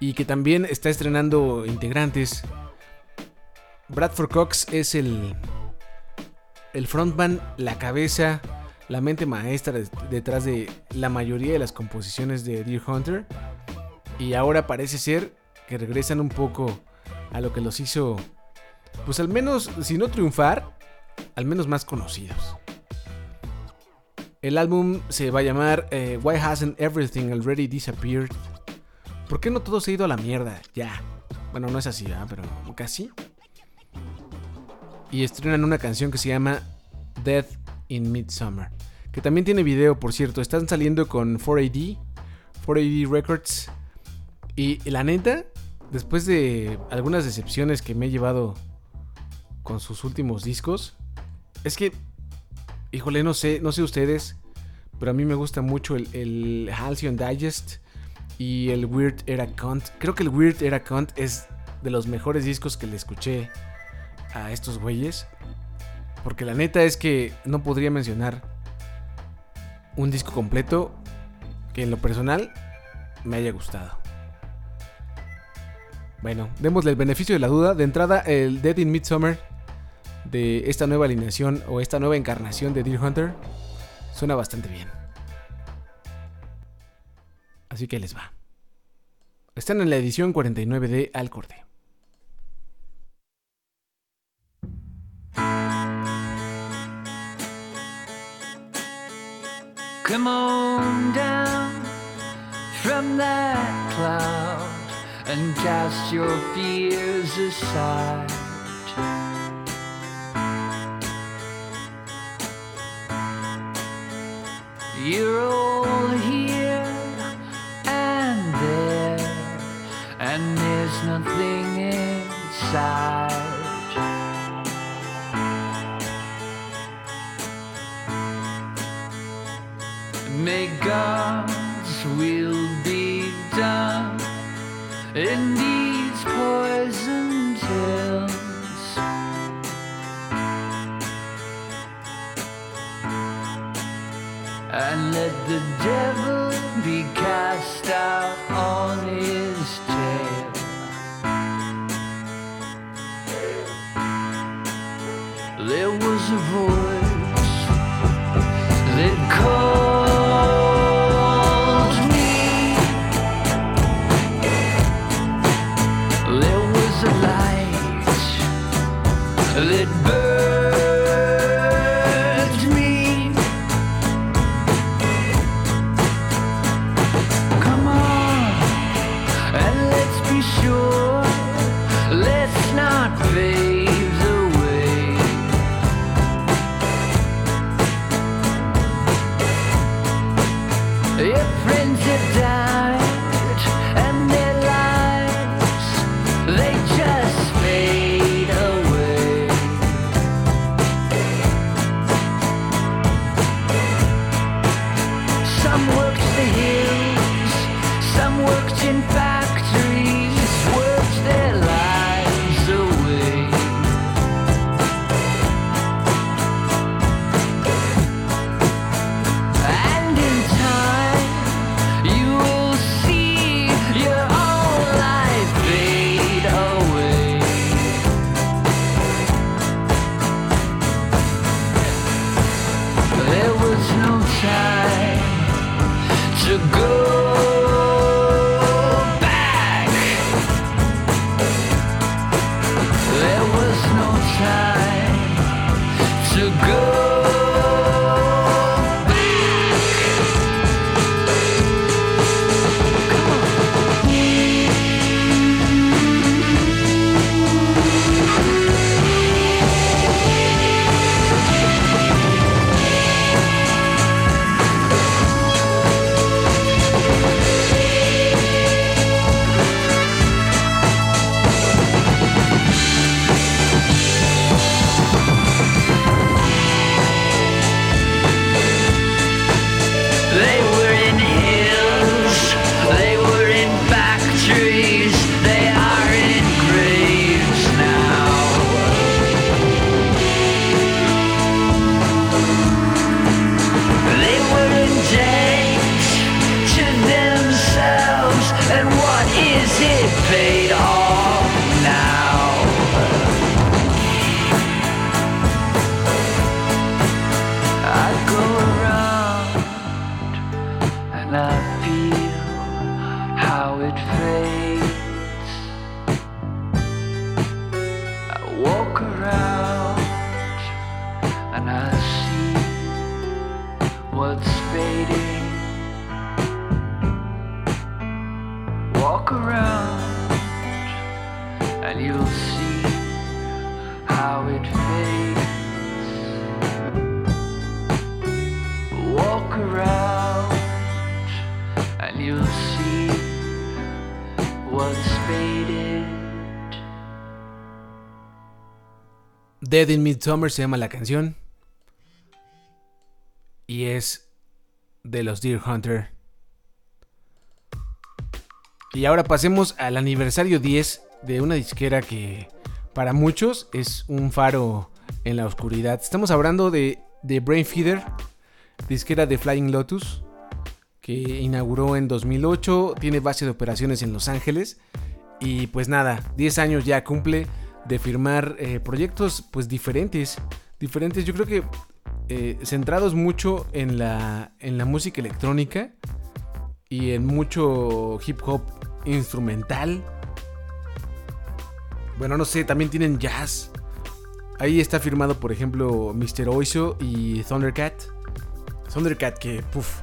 y 0.00 0.14
que 0.14 0.24
también 0.24 0.64
está 0.64 0.90
estrenando 0.90 1.64
integrantes. 1.64 2.42
Bradford 3.88 4.30
Cox 4.30 4.66
es 4.72 4.96
el, 4.96 5.36
el 6.72 6.86
frontman, 6.88 7.40
la 7.56 7.78
cabeza, 7.78 8.40
la 8.88 9.00
mente 9.00 9.26
maestra 9.26 9.74
de- 9.74 9.88
detrás 10.10 10.44
de 10.44 10.68
la 10.90 11.08
mayoría 11.08 11.52
de 11.52 11.60
las 11.60 11.70
composiciones 11.70 12.44
de 12.44 12.64
Deer 12.64 12.82
Hunter. 12.84 13.26
Y 14.18 14.32
ahora 14.34 14.66
parece 14.66 14.98
ser 14.98 15.36
que 15.68 15.78
regresan 15.78 16.20
un 16.20 16.30
poco 16.30 16.80
a 17.32 17.40
lo 17.40 17.52
que 17.52 17.60
los 17.60 17.78
hizo, 17.78 18.16
pues 19.04 19.20
al 19.20 19.28
menos, 19.28 19.70
si 19.82 19.98
no 19.98 20.08
triunfar, 20.08 20.76
al 21.36 21.44
menos 21.44 21.68
más 21.68 21.84
conocidos. 21.84 22.56
El 24.44 24.58
álbum 24.58 25.00
se 25.08 25.30
va 25.30 25.40
a 25.40 25.42
llamar 25.42 25.88
eh, 25.90 26.20
Why 26.22 26.36
Hasn't 26.36 26.78
Everything 26.78 27.32
Already 27.32 27.66
Disappeared? 27.66 28.28
¿Por 29.26 29.40
qué 29.40 29.50
no 29.50 29.62
todo 29.62 29.80
se 29.80 29.90
ha 29.90 29.94
ido 29.94 30.04
a 30.04 30.08
la 30.08 30.18
mierda? 30.18 30.60
Ya. 30.74 31.00
Bueno, 31.52 31.68
no 31.68 31.78
es 31.78 31.86
así, 31.86 32.04
¿verdad? 32.04 32.26
pero 32.28 32.42
casi. 32.74 33.10
Y 35.10 35.24
estrenan 35.24 35.64
una 35.64 35.78
canción 35.78 36.10
que 36.10 36.18
se 36.18 36.28
llama 36.28 36.60
Death 37.24 37.46
in 37.88 38.12
Midsummer. 38.12 38.68
Que 39.12 39.22
también 39.22 39.46
tiene 39.46 39.62
video, 39.62 39.98
por 39.98 40.12
cierto. 40.12 40.42
Están 40.42 40.68
saliendo 40.68 41.08
con 41.08 41.38
4AD. 41.38 41.96
4AD 42.66 43.08
Records. 43.08 43.70
Y 44.56 44.78
la 44.90 45.04
neta, 45.04 45.46
después 45.90 46.26
de 46.26 46.78
algunas 46.90 47.24
decepciones 47.24 47.80
que 47.80 47.94
me 47.94 48.06
he 48.06 48.10
llevado 48.10 48.52
con 49.62 49.80
sus 49.80 50.04
últimos 50.04 50.44
discos, 50.44 50.98
es 51.64 51.78
que, 51.78 51.94
híjole, 52.94 53.22
no 53.22 53.34
sé, 53.34 53.60
no 53.60 53.72
sé 53.72 53.82
ustedes, 53.82 54.36
pero 54.98 55.10
a 55.10 55.14
mí 55.14 55.24
me 55.24 55.34
gusta 55.34 55.62
mucho 55.62 55.96
el, 55.96 56.08
el 56.12 56.70
Halcyon 56.72 57.16
Digest 57.16 57.78
y 58.38 58.70
el 58.70 58.86
Weird 58.86 59.22
Era 59.26 59.46
Cunt. 59.48 59.84
Creo 59.98 60.14
que 60.14 60.22
el 60.22 60.28
Weird 60.28 60.62
Era 60.62 60.84
Cunt 60.84 61.10
es 61.16 61.46
de 61.82 61.90
los 61.90 62.06
mejores 62.06 62.44
discos 62.44 62.76
que 62.76 62.86
le 62.86 62.96
escuché 62.96 63.50
a 64.32 64.52
estos 64.52 64.78
güeyes. 64.78 65.26
Porque 66.22 66.44
la 66.44 66.54
neta 66.54 66.82
es 66.82 66.96
que 66.96 67.32
no 67.44 67.62
podría 67.62 67.90
mencionar 67.90 68.42
un 69.96 70.10
disco 70.10 70.32
completo 70.32 70.94
que 71.74 71.82
en 71.82 71.90
lo 71.90 71.98
personal 71.98 72.52
me 73.24 73.36
haya 73.36 73.52
gustado. 73.52 73.98
Bueno, 76.22 76.48
démosle 76.60 76.92
el 76.92 76.96
beneficio 76.96 77.34
de 77.34 77.40
la 77.40 77.48
duda. 77.48 77.74
De 77.74 77.84
entrada, 77.84 78.20
el 78.20 78.62
Dead 78.62 78.78
in 78.78 78.90
Midsummer 78.90 79.38
de 80.24 80.70
esta 80.70 80.86
nueva 80.86 81.06
alineación 81.06 81.62
o 81.68 81.80
esta 81.80 81.98
nueva 81.98 82.16
encarnación 82.16 82.74
de 82.74 82.82
Deer 82.82 83.00
Hunter 83.00 83.34
suena 84.12 84.34
bastante 84.34 84.68
bien. 84.68 84.88
Así 87.68 87.88
que 87.88 87.98
les 87.98 88.14
va. 88.14 88.32
Están 89.54 89.80
en 89.80 89.90
la 89.90 89.96
edición 89.96 90.32
49 90.32 90.88
de 90.88 91.10
Al 91.14 91.30
Corte. 91.30 91.64
Come 100.04 100.28
on 100.28 101.12
down 101.14 101.82
from 102.82 103.16
that 103.16 103.92
cloud 103.96 104.68
and 105.26 105.56
cast 105.56 106.12
your 106.12 106.30
fears 106.54 107.38
aside. 107.38 108.30
You're 115.04 115.38
all 115.50 116.08
here 116.08 116.88
and 117.84 118.54
there, 118.54 119.18
and 120.18 120.56
there's 120.56 121.04
nothing 121.04 121.76
inside. 121.92 123.30
May 130.42 130.70
God's 130.82 132.06
will 132.16 132.66
be 132.82 133.30
done 133.54 134.18
in 135.14 135.54
these 135.54 135.73
let 145.14 145.32
the 145.46 145.60
devil 145.84 146.50
be 146.82 147.04
cast 147.14 147.86
out 147.88 148.36
on 148.50 148.98
his 149.06 149.78
tail. 149.86 150.50
There 155.68 155.90
was 155.90 156.22
a 156.30 156.40
voice 156.50 156.83
Dead 349.74 349.88
in 349.88 350.04
Midsummer 350.04 350.52
se 350.52 350.62
llama 350.62 350.76
la 350.76 350.88
canción. 350.88 351.34
Y 353.66 353.86
es 353.86 354.28
de 355.02 355.24
los 355.24 355.40
Deer 355.40 355.60
Hunter. 355.66 356.10
Y 358.92 359.06
ahora 359.06 359.24
pasemos 359.24 359.74
al 359.78 359.96
aniversario 359.96 360.60
10 360.60 361.02
de 361.22 361.40
una 361.40 361.56
disquera 361.56 362.02
que 362.02 362.46
para 362.92 363.12
muchos 363.12 363.68
es 363.72 364.04
un 364.06 364.30
faro 364.30 364.92
en 365.24 365.38
la 365.38 365.44
oscuridad. 365.44 366.00
Estamos 366.00 366.30
hablando 366.30 366.70
de, 366.70 367.00
de 367.24 367.40
Brain 367.40 367.66
Feeder, 367.66 368.04
disquera 368.88 369.26
de 369.26 369.38
Flying 369.38 369.72
Lotus, 369.72 370.22
que 371.00 371.14
inauguró 371.14 371.96
en 371.96 372.06
2008, 372.06 372.94
tiene 373.00 373.18
base 373.18 373.44
de 373.44 373.50
operaciones 373.50 374.02
en 374.04 374.12
Los 374.12 374.28
Ángeles. 374.28 374.78
Y 375.40 375.66
pues 375.66 375.88
nada, 375.88 376.22
10 376.36 376.58
años 376.58 376.84
ya 376.84 377.02
cumple 377.02 377.48
de 377.86 377.98
firmar 377.98 378.56
eh, 378.58 378.80
proyectos 378.80 379.42
pues 379.50 379.68
diferentes. 379.68 380.38
Diferentes, 380.80 381.24
yo 381.24 381.34
creo 381.34 381.46
que 381.46 381.62
eh, 382.28 382.58
centrados 382.62 383.14
mucho 383.14 383.66
en 383.72 383.98
la, 383.98 384.52
en 384.58 384.78
la 384.78 384.84
música 384.84 385.20
electrónica 385.20 385.92
y 386.88 387.12
en 387.12 387.26
mucho 387.26 388.18
hip 388.26 388.40
hop 388.44 388.62
instrumental. 389.04 390.02
Bueno, 392.18 392.36
no 392.36 392.44
sé, 392.44 392.64
también 392.64 392.90
tienen 392.90 393.18
jazz. 393.18 393.70
Ahí 394.58 394.80
está 394.80 395.00
firmado, 395.00 395.40
por 395.40 395.52
ejemplo, 395.52 396.14
Mr. 396.14 396.48
Oizo 396.48 396.96
y 397.00 397.42
Thundercat. 397.42 398.04
Thundercat 398.92 399.38
que, 399.38 399.62
puff, 399.62 400.02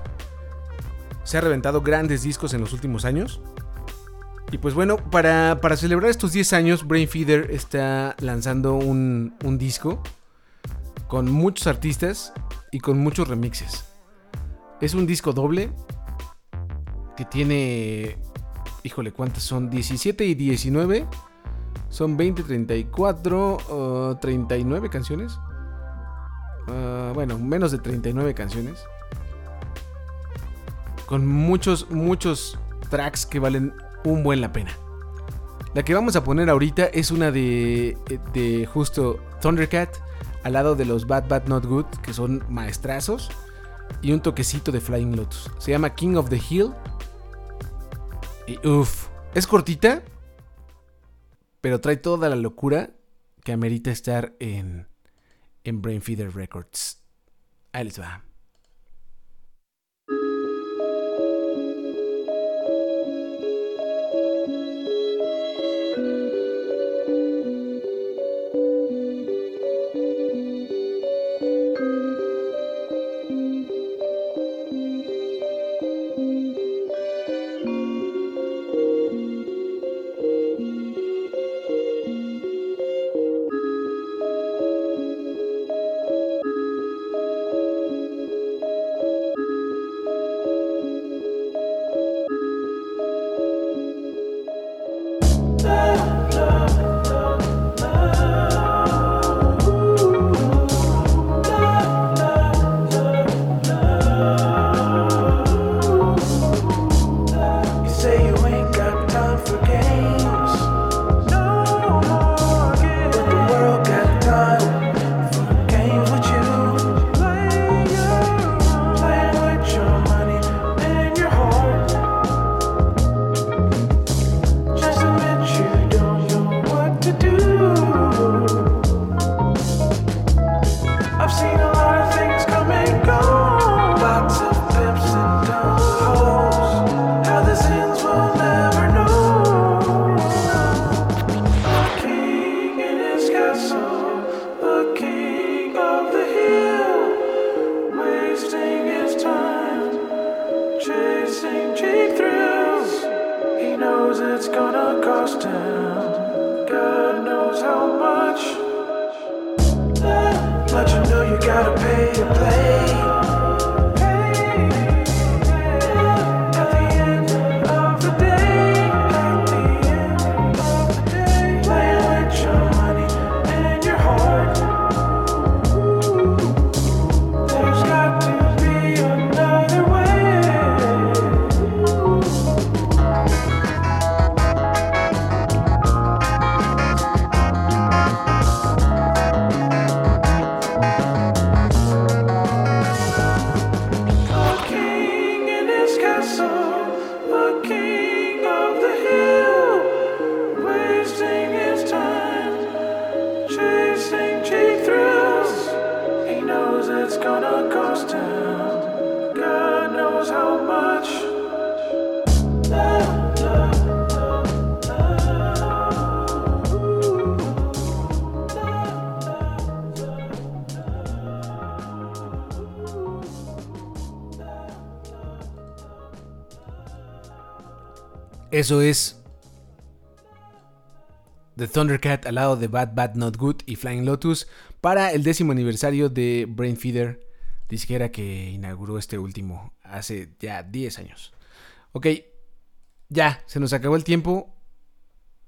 se 1.23 1.37
ha 1.37 1.41
reventado 1.41 1.81
grandes 1.81 2.23
discos 2.23 2.53
en 2.53 2.61
los 2.61 2.73
últimos 2.73 3.05
años. 3.05 3.41
Y 4.51 4.57
pues 4.57 4.73
bueno, 4.73 4.97
para, 4.97 5.61
para 5.61 5.77
celebrar 5.77 6.11
estos 6.11 6.33
10 6.33 6.53
años, 6.53 6.85
Brain 6.85 7.07
Feeder 7.07 7.49
está 7.51 8.15
lanzando 8.19 8.75
un, 8.75 9.33
un 9.45 9.57
disco 9.57 10.03
con 11.07 11.31
muchos 11.31 11.67
artistas 11.67 12.33
y 12.69 12.79
con 12.79 12.99
muchos 12.99 13.29
remixes. 13.29 13.85
Es 14.81 14.93
un 14.93 15.07
disco 15.07 15.31
doble 15.31 15.71
que 17.15 17.23
tiene, 17.23 18.17
híjole, 18.83 19.13
¿cuántas 19.13 19.43
son? 19.43 19.69
17 19.69 20.25
y 20.25 20.35
19. 20.35 21.07
Son 21.87 22.17
20, 22.17 22.43
34, 22.43 23.57
uh, 23.57 24.15
39 24.19 24.89
canciones. 24.89 25.39
Uh, 26.67 27.13
bueno, 27.13 27.37
menos 27.39 27.71
de 27.71 27.77
39 27.77 28.33
canciones. 28.33 28.83
Con 31.05 31.25
muchos, 31.25 31.89
muchos 31.89 32.59
tracks 32.89 33.25
que 33.25 33.39
valen 33.39 33.73
un 34.03 34.23
buen 34.23 34.41
la 34.41 34.51
pena. 34.51 34.71
La 35.73 35.83
que 35.83 35.93
vamos 35.93 36.15
a 36.15 36.23
poner 36.23 36.49
ahorita 36.49 36.85
es 36.85 37.11
una 37.11 37.31
de, 37.31 37.97
de 38.33 38.65
justo 38.65 39.19
Thundercat 39.41 39.95
al 40.43 40.53
lado 40.53 40.75
de 40.75 40.85
los 40.85 41.07
Bad 41.07 41.27
Bad 41.27 41.47
Not 41.47 41.65
Good, 41.65 41.85
que 42.03 42.13
son 42.13 42.43
maestrazos, 42.49 43.29
y 44.01 44.11
un 44.11 44.21
toquecito 44.21 44.71
de 44.71 44.81
Flying 44.81 45.15
Lotus. 45.15 45.51
Se 45.59 45.71
llama 45.71 45.93
King 45.93 46.15
of 46.15 46.29
the 46.29 46.41
Hill. 46.49 46.73
Y 48.47 48.67
uff, 48.67 49.07
es 49.33 49.47
cortita, 49.47 50.03
pero 51.61 51.79
trae 51.79 51.97
toda 51.97 52.27
la 52.29 52.35
locura 52.35 52.91
que 53.43 53.53
amerita 53.53 53.91
estar 53.91 54.35
en, 54.39 54.87
en 55.63 55.81
Brain 55.81 56.01
Feeder 56.01 56.33
Records. 56.33 57.01
Ahí 57.71 57.85
les 57.85 57.99
va. 57.99 58.23
Much. 158.31 158.43
But 160.71 160.89
you 160.89 160.99
know 161.09 161.23
you 161.23 161.37
gotta 161.39 161.75
pay 161.81 162.13
to 162.13 162.33
play. 162.33 162.80
Eso 228.61 228.79
es 228.83 229.19
The 231.57 231.67
Thundercat 231.67 232.27
al 232.27 232.35
lado 232.35 232.55
de 232.57 232.67
Bad 232.67 232.93
Bad 232.93 233.15
Not 233.15 233.35
Good 233.35 233.63
y 233.65 233.75
Flying 233.75 234.05
Lotus 234.05 234.47
para 234.81 235.13
el 235.13 235.23
décimo 235.23 235.51
aniversario 235.51 236.09
de 236.09 236.45
Brain 236.47 236.77
Feeder, 236.77 237.27
disquera 237.67 238.11
que 238.11 238.51
inauguró 238.51 238.99
este 238.99 239.17
último 239.17 239.73
hace 239.81 240.35
ya 240.39 240.61
10 240.61 240.99
años. 240.99 241.33
Ok, 241.91 242.05
ya, 243.09 243.41
se 243.47 243.59
nos 243.59 243.73
acabó 243.73 243.95
el 243.95 244.03
tiempo. 244.03 244.53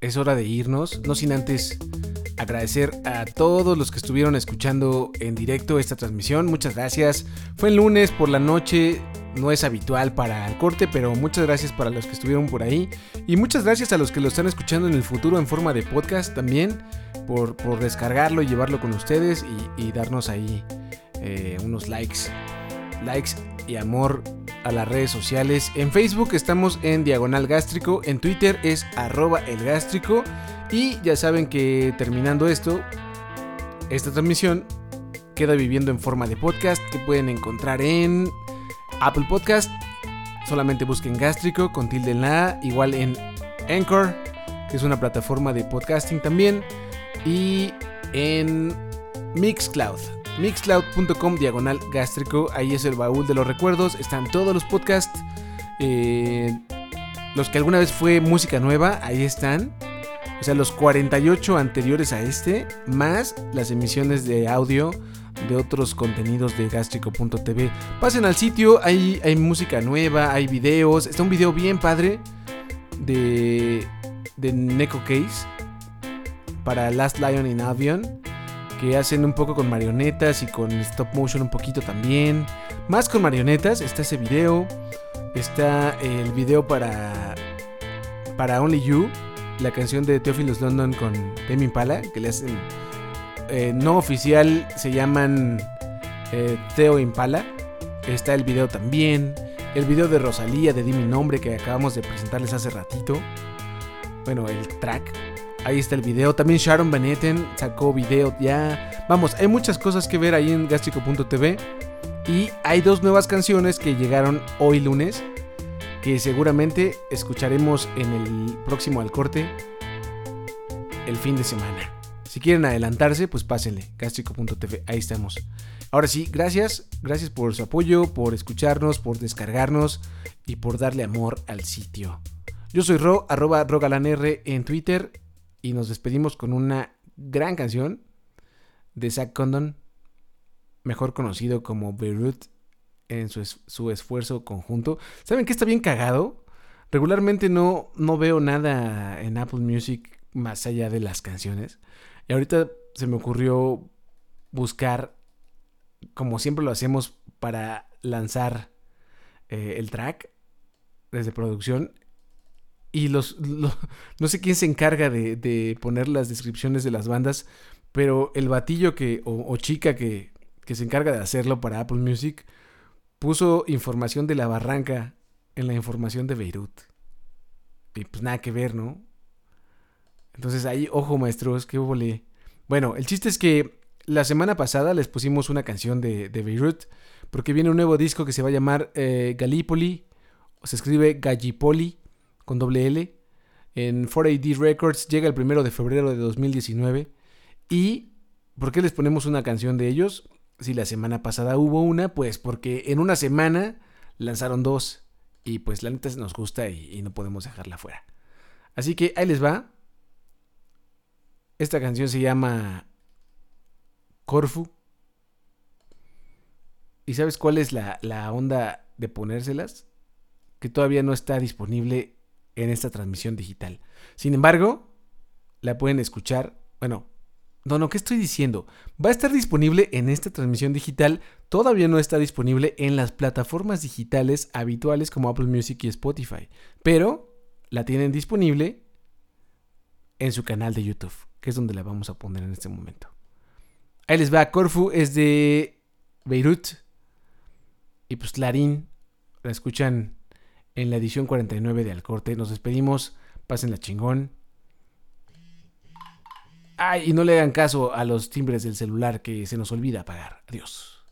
Es 0.01 0.17
hora 0.17 0.33
de 0.33 0.45
irnos, 0.45 0.99
no 1.05 1.13
sin 1.13 1.33
antes 1.33 1.77
agradecer 2.43 2.91
a 3.05 3.25
todos 3.25 3.77
los 3.77 3.91
que 3.91 3.97
estuvieron 3.97 4.35
escuchando 4.35 5.11
en 5.19 5.35
directo 5.35 5.79
esta 5.79 5.95
transmisión. 5.95 6.45
Muchas 6.45 6.75
gracias. 6.75 7.25
Fue 7.57 7.69
el 7.69 7.75
lunes 7.75 8.11
por 8.11 8.29
la 8.29 8.39
noche. 8.39 9.01
No 9.35 9.51
es 9.51 9.63
habitual 9.63 10.13
para 10.13 10.47
el 10.47 10.57
corte, 10.57 10.87
pero 10.87 11.15
muchas 11.15 11.45
gracias 11.45 11.71
para 11.71 11.89
los 11.89 12.05
que 12.05 12.11
estuvieron 12.11 12.47
por 12.47 12.61
ahí. 12.61 12.89
Y 13.25 13.35
muchas 13.35 13.63
gracias 13.63 13.91
a 13.91 13.97
los 13.97 14.11
que 14.11 14.19
lo 14.19 14.27
están 14.27 14.47
escuchando 14.47 14.87
en 14.87 14.93
el 14.93 15.03
futuro 15.03 15.39
en 15.39 15.47
forma 15.47 15.73
de 15.73 15.83
podcast 15.83 16.35
también. 16.35 16.83
Por, 17.27 17.55
descargarlo 17.79 18.41
y 18.41 18.47
llevarlo 18.47 18.79
con 18.79 18.91
ustedes 18.93 19.45
y, 19.77 19.91
darnos 19.91 20.29
ahí 20.29 20.63
eh, 21.21 21.57
unos 21.63 21.87
likes. 21.87 22.29
Likes 23.03 23.31
y 23.67 23.77
amor 23.77 24.23
a 24.63 24.71
las 24.71 24.87
redes 24.87 25.11
sociales. 25.11 25.71
En 25.75 25.91
Facebook 25.91 26.29
estamos 26.33 26.79
en 26.83 27.03
Diagonal 27.03 27.47
Gástrico. 27.47 28.01
En 28.03 28.19
Twitter 28.19 28.59
es 28.63 28.85
arroba 28.95 29.39
el. 29.39 29.59
Y 30.73 30.99
ya 31.03 31.15
saben 31.15 31.45
que 31.45 31.93
terminando 31.99 32.47
esto, 32.47 32.81
esta 33.91 34.11
transmisión 34.11 34.65
queda 35.35 35.53
viviendo 35.53 35.91
en 35.91 35.99
forma 35.99 36.25
de 36.25 36.35
podcast 36.35 36.81
que 36.91 36.97
pueden 36.97 37.29
encontrar 37.29 37.79
en 37.79 38.27
Apple 38.99 39.27
Podcast. 39.29 39.69
Solamente 40.47 40.83
busquen 40.83 41.15
gástrico 41.15 41.71
con 41.71 41.89
tilde 41.89 42.09
en 42.09 42.21
la. 42.21 42.59
Igual 42.63 42.95
en 42.95 43.15
Anchor, 43.69 44.15
que 44.67 44.77
es 44.77 44.81
una 44.81 44.99
plataforma 44.99 45.53
de 45.53 45.63
podcasting 45.63 46.19
también. 46.19 46.63
Y 47.23 47.71
en 48.13 48.75
Mixcloud. 49.35 49.99
Mixcloud.com 50.39 51.35
diagonal 51.35 51.79
gástrico. 51.93 52.49
Ahí 52.55 52.73
es 52.73 52.83
el 52.85 52.95
baúl 52.95 53.27
de 53.27 53.35
los 53.35 53.45
recuerdos. 53.45 53.93
Están 53.93 54.25
todos 54.31 54.55
los 54.55 54.63
podcasts. 54.63 55.23
eh, 55.79 56.51
los 57.35 57.49
que 57.49 57.59
alguna 57.59 57.77
vez 57.77 57.91
fue 57.91 58.21
música 58.21 58.59
nueva, 58.59 58.99
ahí 59.03 59.23
están. 59.23 59.71
O 60.43 60.45
sea, 60.45 60.55
los 60.55 60.73
48 60.73 61.57
anteriores 61.57 62.11
a 62.11 62.21
este, 62.21 62.67
más 62.85 63.33
las 63.53 63.71
emisiones 63.71 64.25
de 64.25 64.49
audio 64.49 64.91
de 65.47 65.55
otros 65.55 65.95
contenidos 65.95 66.57
de 66.57 66.67
gástrico.tv. 66.67 67.71
Pasen 68.01 68.25
al 68.25 68.35
sitio, 68.35 68.83
hay, 68.83 69.21
hay 69.23 69.37
música 69.37 69.79
nueva, 69.79 70.33
hay 70.33 70.47
videos. 70.47 71.07
Está 71.07 71.23
un 71.23 71.29
video 71.29 71.53
bien 71.53 71.79
padre 71.79 72.19
de, 72.99 73.87
de 74.35 74.51
Neko 74.51 74.99
Case 75.05 75.47
para 76.65 76.91
Last 76.91 77.19
Lion 77.19 77.47
in 77.47 77.61
Avion. 77.61 78.01
Que 78.81 78.97
hacen 78.97 79.23
un 79.23 79.31
poco 79.31 79.55
con 79.55 79.69
marionetas 79.69 80.43
y 80.43 80.47
con 80.47 80.73
stop 80.73 81.07
motion 81.13 81.43
un 81.43 81.51
poquito 81.51 81.79
también. 81.79 82.45
Más 82.89 83.07
con 83.07 83.21
marionetas, 83.21 83.79
está 83.79 84.01
ese 84.01 84.17
video. 84.17 84.67
Está 85.35 85.97
el 86.01 86.33
video 86.33 86.67
para, 86.67 87.33
para 88.35 88.61
Only 88.61 88.81
You, 88.81 89.09
la 89.59 89.71
canción 89.71 90.03
de 90.05 90.19
Theophilus 90.19 90.61
London 90.61 90.93
con 90.93 91.13
Tame 91.47 91.65
Impala, 91.65 92.01
que 92.01 92.19
le 92.19 92.29
hacen 92.29 92.57
eh, 93.49 93.71
no 93.73 93.97
oficial, 93.97 94.67
se 94.77 94.91
llaman 94.91 95.61
eh, 96.31 96.57
Theo 96.75 96.99
Impala. 96.99 97.45
Está 98.07 98.33
el 98.33 98.43
video 98.43 98.67
también. 98.67 99.35
El 99.75 99.85
video 99.85 100.07
de 100.07 100.19
Rosalía 100.19 100.73
de 100.73 100.83
Di 100.83 100.93
Mi 100.93 101.05
Nombre 101.05 101.39
que 101.39 101.55
acabamos 101.55 101.95
de 101.95 102.01
presentarles 102.01 102.53
hace 102.53 102.69
ratito. 102.69 103.19
Bueno, 104.25 104.47
el 104.47 104.67
track. 104.79 105.11
Ahí 105.65 105.79
está 105.79 105.95
el 105.95 106.01
video. 106.01 106.35
También 106.35 106.59
Sharon 106.59 106.91
Van 106.91 107.05
Etten 107.05 107.47
sacó 107.55 107.93
video 107.93 108.35
ya. 108.39 109.05
Vamos, 109.09 109.33
hay 109.35 109.47
muchas 109.47 109.77
cosas 109.77 110.07
que 110.07 110.17
ver 110.17 110.35
ahí 110.35 110.51
en 110.51 110.67
gastrico.tv. 110.67 111.57
Y 112.27 112.49
hay 112.63 112.81
dos 112.81 113.03
nuevas 113.03 113.27
canciones 113.27 113.79
que 113.79 113.95
llegaron 113.95 114.41
hoy 114.59 114.79
lunes. 114.79 115.23
Que 116.03 116.19
seguramente 116.19 116.97
escucharemos 117.11 117.87
en 117.95 118.11
el 118.11 118.57
próximo 118.65 118.99
al 118.99 119.09
corte. 119.09 119.49
El 121.07 121.15
fin 121.15 121.37
de 121.37 121.45
semana. 121.45 121.93
Si 122.29 122.41
quieren 122.41 122.65
adelantarse, 122.65 123.29
pues 123.29 123.45
pásenle. 123.45 123.89
Gastrico.tv. 123.97 124.83
Ahí 124.85 124.97
estamos. 124.97 125.39
Ahora 125.91 126.07
sí, 126.07 126.27
gracias. 126.29 126.89
Gracias 127.01 127.29
por 127.29 127.55
su 127.55 127.63
apoyo, 127.63 128.13
por 128.13 128.33
escucharnos, 128.33 128.99
por 128.99 129.17
descargarnos 129.17 130.01
y 130.45 130.57
por 130.57 130.77
darle 130.77 131.03
amor 131.03 131.41
al 131.47 131.61
sitio. 131.61 132.19
Yo 132.73 132.83
soy 132.83 132.97
Ro, 132.97 133.25
arroba 133.29 133.63
rogalanr 133.63 134.41
en 134.43 134.65
Twitter. 134.65 135.21
Y 135.61 135.71
nos 135.71 135.87
despedimos 135.87 136.35
con 136.35 136.51
una 136.51 136.97
gran 137.15 137.55
canción 137.55 138.01
de 138.93 139.09
Zach 139.09 139.31
Condon, 139.31 139.77
mejor 140.83 141.13
conocido 141.13 141.63
como 141.63 141.93
Beirut 141.93 142.47
en 143.09 143.29
su, 143.29 143.41
es- 143.41 143.59
su 143.67 143.91
esfuerzo 143.91 144.43
conjunto. 144.45 144.97
¿Saben 145.23 145.45
qué 145.45 145.51
está 145.53 145.65
bien 145.65 145.79
cagado? 145.79 146.45
Regularmente 146.91 147.49
no, 147.49 147.91
no 147.95 148.17
veo 148.17 148.39
nada 148.39 149.21
en 149.21 149.37
Apple 149.37 149.59
Music 149.59 150.19
más 150.33 150.65
allá 150.67 150.89
de 150.89 150.99
las 150.99 151.21
canciones. 151.21 151.79
Y 152.27 152.33
ahorita 152.33 152.69
se 152.95 153.07
me 153.07 153.15
ocurrió 153.15 153.89
buscar, 154.51 155.15
como 156.13 156.39
siempre 156.39 156.63
lo 156.65 156.71
hacemos, 156.71 157.17
para 157.39 157.87
lanzar 158.01 158.71
eh, 159.49 159.75
el 159.77 159.89
track 159.91 160.29
desde 161.11 161.31
producción. 161.31 161.93
Y 162.91 163.07
los, 163.07 163.37
lo- 163.39 163.75
no 164.19 164.27
sé 164.27 164.39
quién 164.39 164.55
se 164.55 164.65
encarga 164.65 165.09
de, 165.09 165.77
poner 165.81 166.07
las 166.07 166.29
descripciones 166.29 166.83
de 166.83 166.91
las 166.91 167.07
bandas, 167.07 167.47
pero 167.91 168.31
el 168.35 168.49
batillo 168.49 168.95
que, 168.95 169.21
o, 169.25 169.55
chica 169.57 169.95
que 169.95 170.31
se 170.75 170.83
encarga 170.83 171.11
de 171.11 171.19
hacerlo 171.19 171.59
para 171.61 171.79
Apple 171.79 171.97
Music, 171.97 172.45
puso 173.23 173.63
información 173.67 174.27
de 174.27 174.35
la 174.35 174.47
barranca 174.47 175.15
en 175.55 175.67
la 175.67 175.73
información 175.73 176.27
de 176.27 176.35
Beirut. 176.35 176.81
Y 177.95 178.03
pues 178.03 178.21
nada 178.21 178.39
que 178.39 178.51
ver, 178.51 178.75
¿no? 178.75 179.01
Entonces 180.33 180.65
ahí, 180.65 180.89
ojo 180.91 181.17
maestros, 181.17 181.65
qué 181.65 181.77
volé. 181.77 182.25
Bueno, 182.67 182.97
el 182.97 183.05
chiste 183.05 183.29
es 183.29 183.37
que 183.37 183.79
la 184.03 184.25
semana 184.25 184.57
pasada 184.57 184.93
les 184.93 185.07
pusimos 185.07 185.49
una 185.49 185.63
canción 185.63 186.01
de, 186.01 186.27
Beirut, 186.27 186.83
porque 187.29 187.53
viene 187.53 187.69
un 187.69 187.77
nuevo 187.77 187.95
disco 187.95 188.25
que 188.25 188.33
se 188.33 188.41
va 188.41 188.49
a 188.49 188.51
llamar 188.51 188.91
eh, 188.93 189.37
Gallipoli, 189.37 190.05
o 190.59 190.67
se 190.67 190.75
escribe 190.75 191.13
Gallipoli, 191.13 191.99
con 192.43 192.59
doble 192.59 192.87
L. 192.87 193.15
En 193.75 194.05
4AD 194.05 194.57
Records 194.57 195.07
llega 195.07 195.29
el 195.29 195.33
primero 195.33 195.63
de 195.63 195.71
febrero 195.71 196.09
de 196.09 196.17
2019. 196.17 197.07
¿Y 197.69 198.11
por 198.59 198.73
qué 198.73 198.81
les 198.81 198.91
ponemos 198.91 199.25
una 199.25 199.43
canción 199.43 199.77
de 199.77 199.87
ellos? 199.87 200.27
Si 200.59 200.73
la 200.73 200.85
semana 200.85 201.23
pasada 201.23 201.57
hubo 201.57 201.81
una, 201.81 202.13
pues 202.13 202.37
porque 202.37 202.85
en 202.87 202.99
una 202.99 203.15
semana 203.15 203.81
lanzaron 204.17 204.63
dos. 204.63 205.03
Y 205.43 205.59
pues 205.59 205.83
la 205.83 205.89
neta 205.89 206.09
nos 206.15 206.33
gusta 206.33 206.69
y, 206.69 207.01
no 207.01 207.13
podemos 207.13 207.43
dejarla 207.43 207.77
fuera. 207.77 208.05
Así 208.75 208.95
que 208.95 209.13
ahí 209.17 209.25
les 209.25 209.43
va. 209.43 209.71
Esta 211.57 211.81
canción 211.81 212.07
se 212.07 212.21
llama 212.21 212.87
Corfu. 214.25 214.69
¿Y 217.05 217.15
sabes 217.15 217.37
cuál 217.37 217.57
es 217.57 217.73
la, 217.73 217.99
la 218.01 218.31
onda 218.31 218.87
de 218.97 219.09
ponérselas? 219.09 219.85
Que 220.59 220.69
todavía 220.69 221.03
no 221.03 221.11
está 221.11 221.39
disponible 221.39 222.15
en 222.55 222.69
esta 222.69 222.89
transmisión 222.89 223.35
digital. 223.35 223.81
Sin 224.15 224.33
embargo, 224.33 224.95
la 225.59 225.77
pueden 225.77 225.99
escuchar. 225.99 226.57
Bueno, 226.79 227.12
no, 227.65 227.79
no, 227.79 227.89
¿qué 227.89 227.97
estoy 227.97 228.17
diciendo? 228.17 228.67
Va 229.03 229.09
a 229.09 229.11
estar 229.11 229.31
disponible 229.31 229.89
en 229.93 230.09
esta 230.09 230.29
transmisión 230.29 230.73
digital. 230.73 231.21
Todavía 231.47 231.87
no 231.87 231.97
está 231.97 232.17
disponible 232.17 232.75
en 232.77 232.97
las 232.97 233.13
plataformas 233.13 233.81
digitales 233.81 234.49
habituales 234.53 235.09
como 235.09 235.29
Apple 235.29 235.45
Music 235.45 235.81
y 235.83 235.87
Spotify. 235.87 236.49
Pero 236.83 237.33
la 237.69 237.85
tienen 237.85 238.11
disponible 238.11 238.83
en 240.19 240.33
su 240.33 240.43
canal 240.43 240.73
de 240.73 240.83
YouTube, 240.83 241.13
que 241.39 241.51
es 241.51 241.55
donde 241.55 241.73
la 241.73 241.83
vamos 241.83 242.09
a 242.09 242.19
poner 242.19 242.43
en 242.43 242.51
este 242.51 242.67
momento. 242.67 243.09
Ahí 244.07 244.17
les 244.17 244.33
va. 244.33 244.51
Corfu 244.51 244.91
es 244.91 245.13
de 245.13 245.81
Beirut. 246.25 246.67
Y 248.09 248.17
pues 248.17 248.37
Larín 248.37 248.89
la 249.41 249.51
escuchan 249.51 250.17
en 250.75 250.89
la 250.89 250.97
edición 250.97 251.27
49 251.27 251.85
de 251.85 251.91
Al 251.93 252.03
Corte. 252.03 252.35
Nos 252.35 252.49
despedimos. 252.49 253.15
Pásenla 253.47 253.77
chingón. 253.77 254.31
Ay, 256.77 257.09
y 257.09 257.13
no 257.13 257.23
le 257.23 257.39
hagan 257.39 257.51
caso 257.51 257.93
a 257.93 258.03
los 258.05 258.29
timbres 258.29 258.63
del 258.63 258.75
celular 258.75 259.21
que 259.21 259.45
se 259.45 259.57
nos 259.57 259.71
olvida 259.71 260.01
apagar. 260.01 260.43
Adiós. 260.47 261.02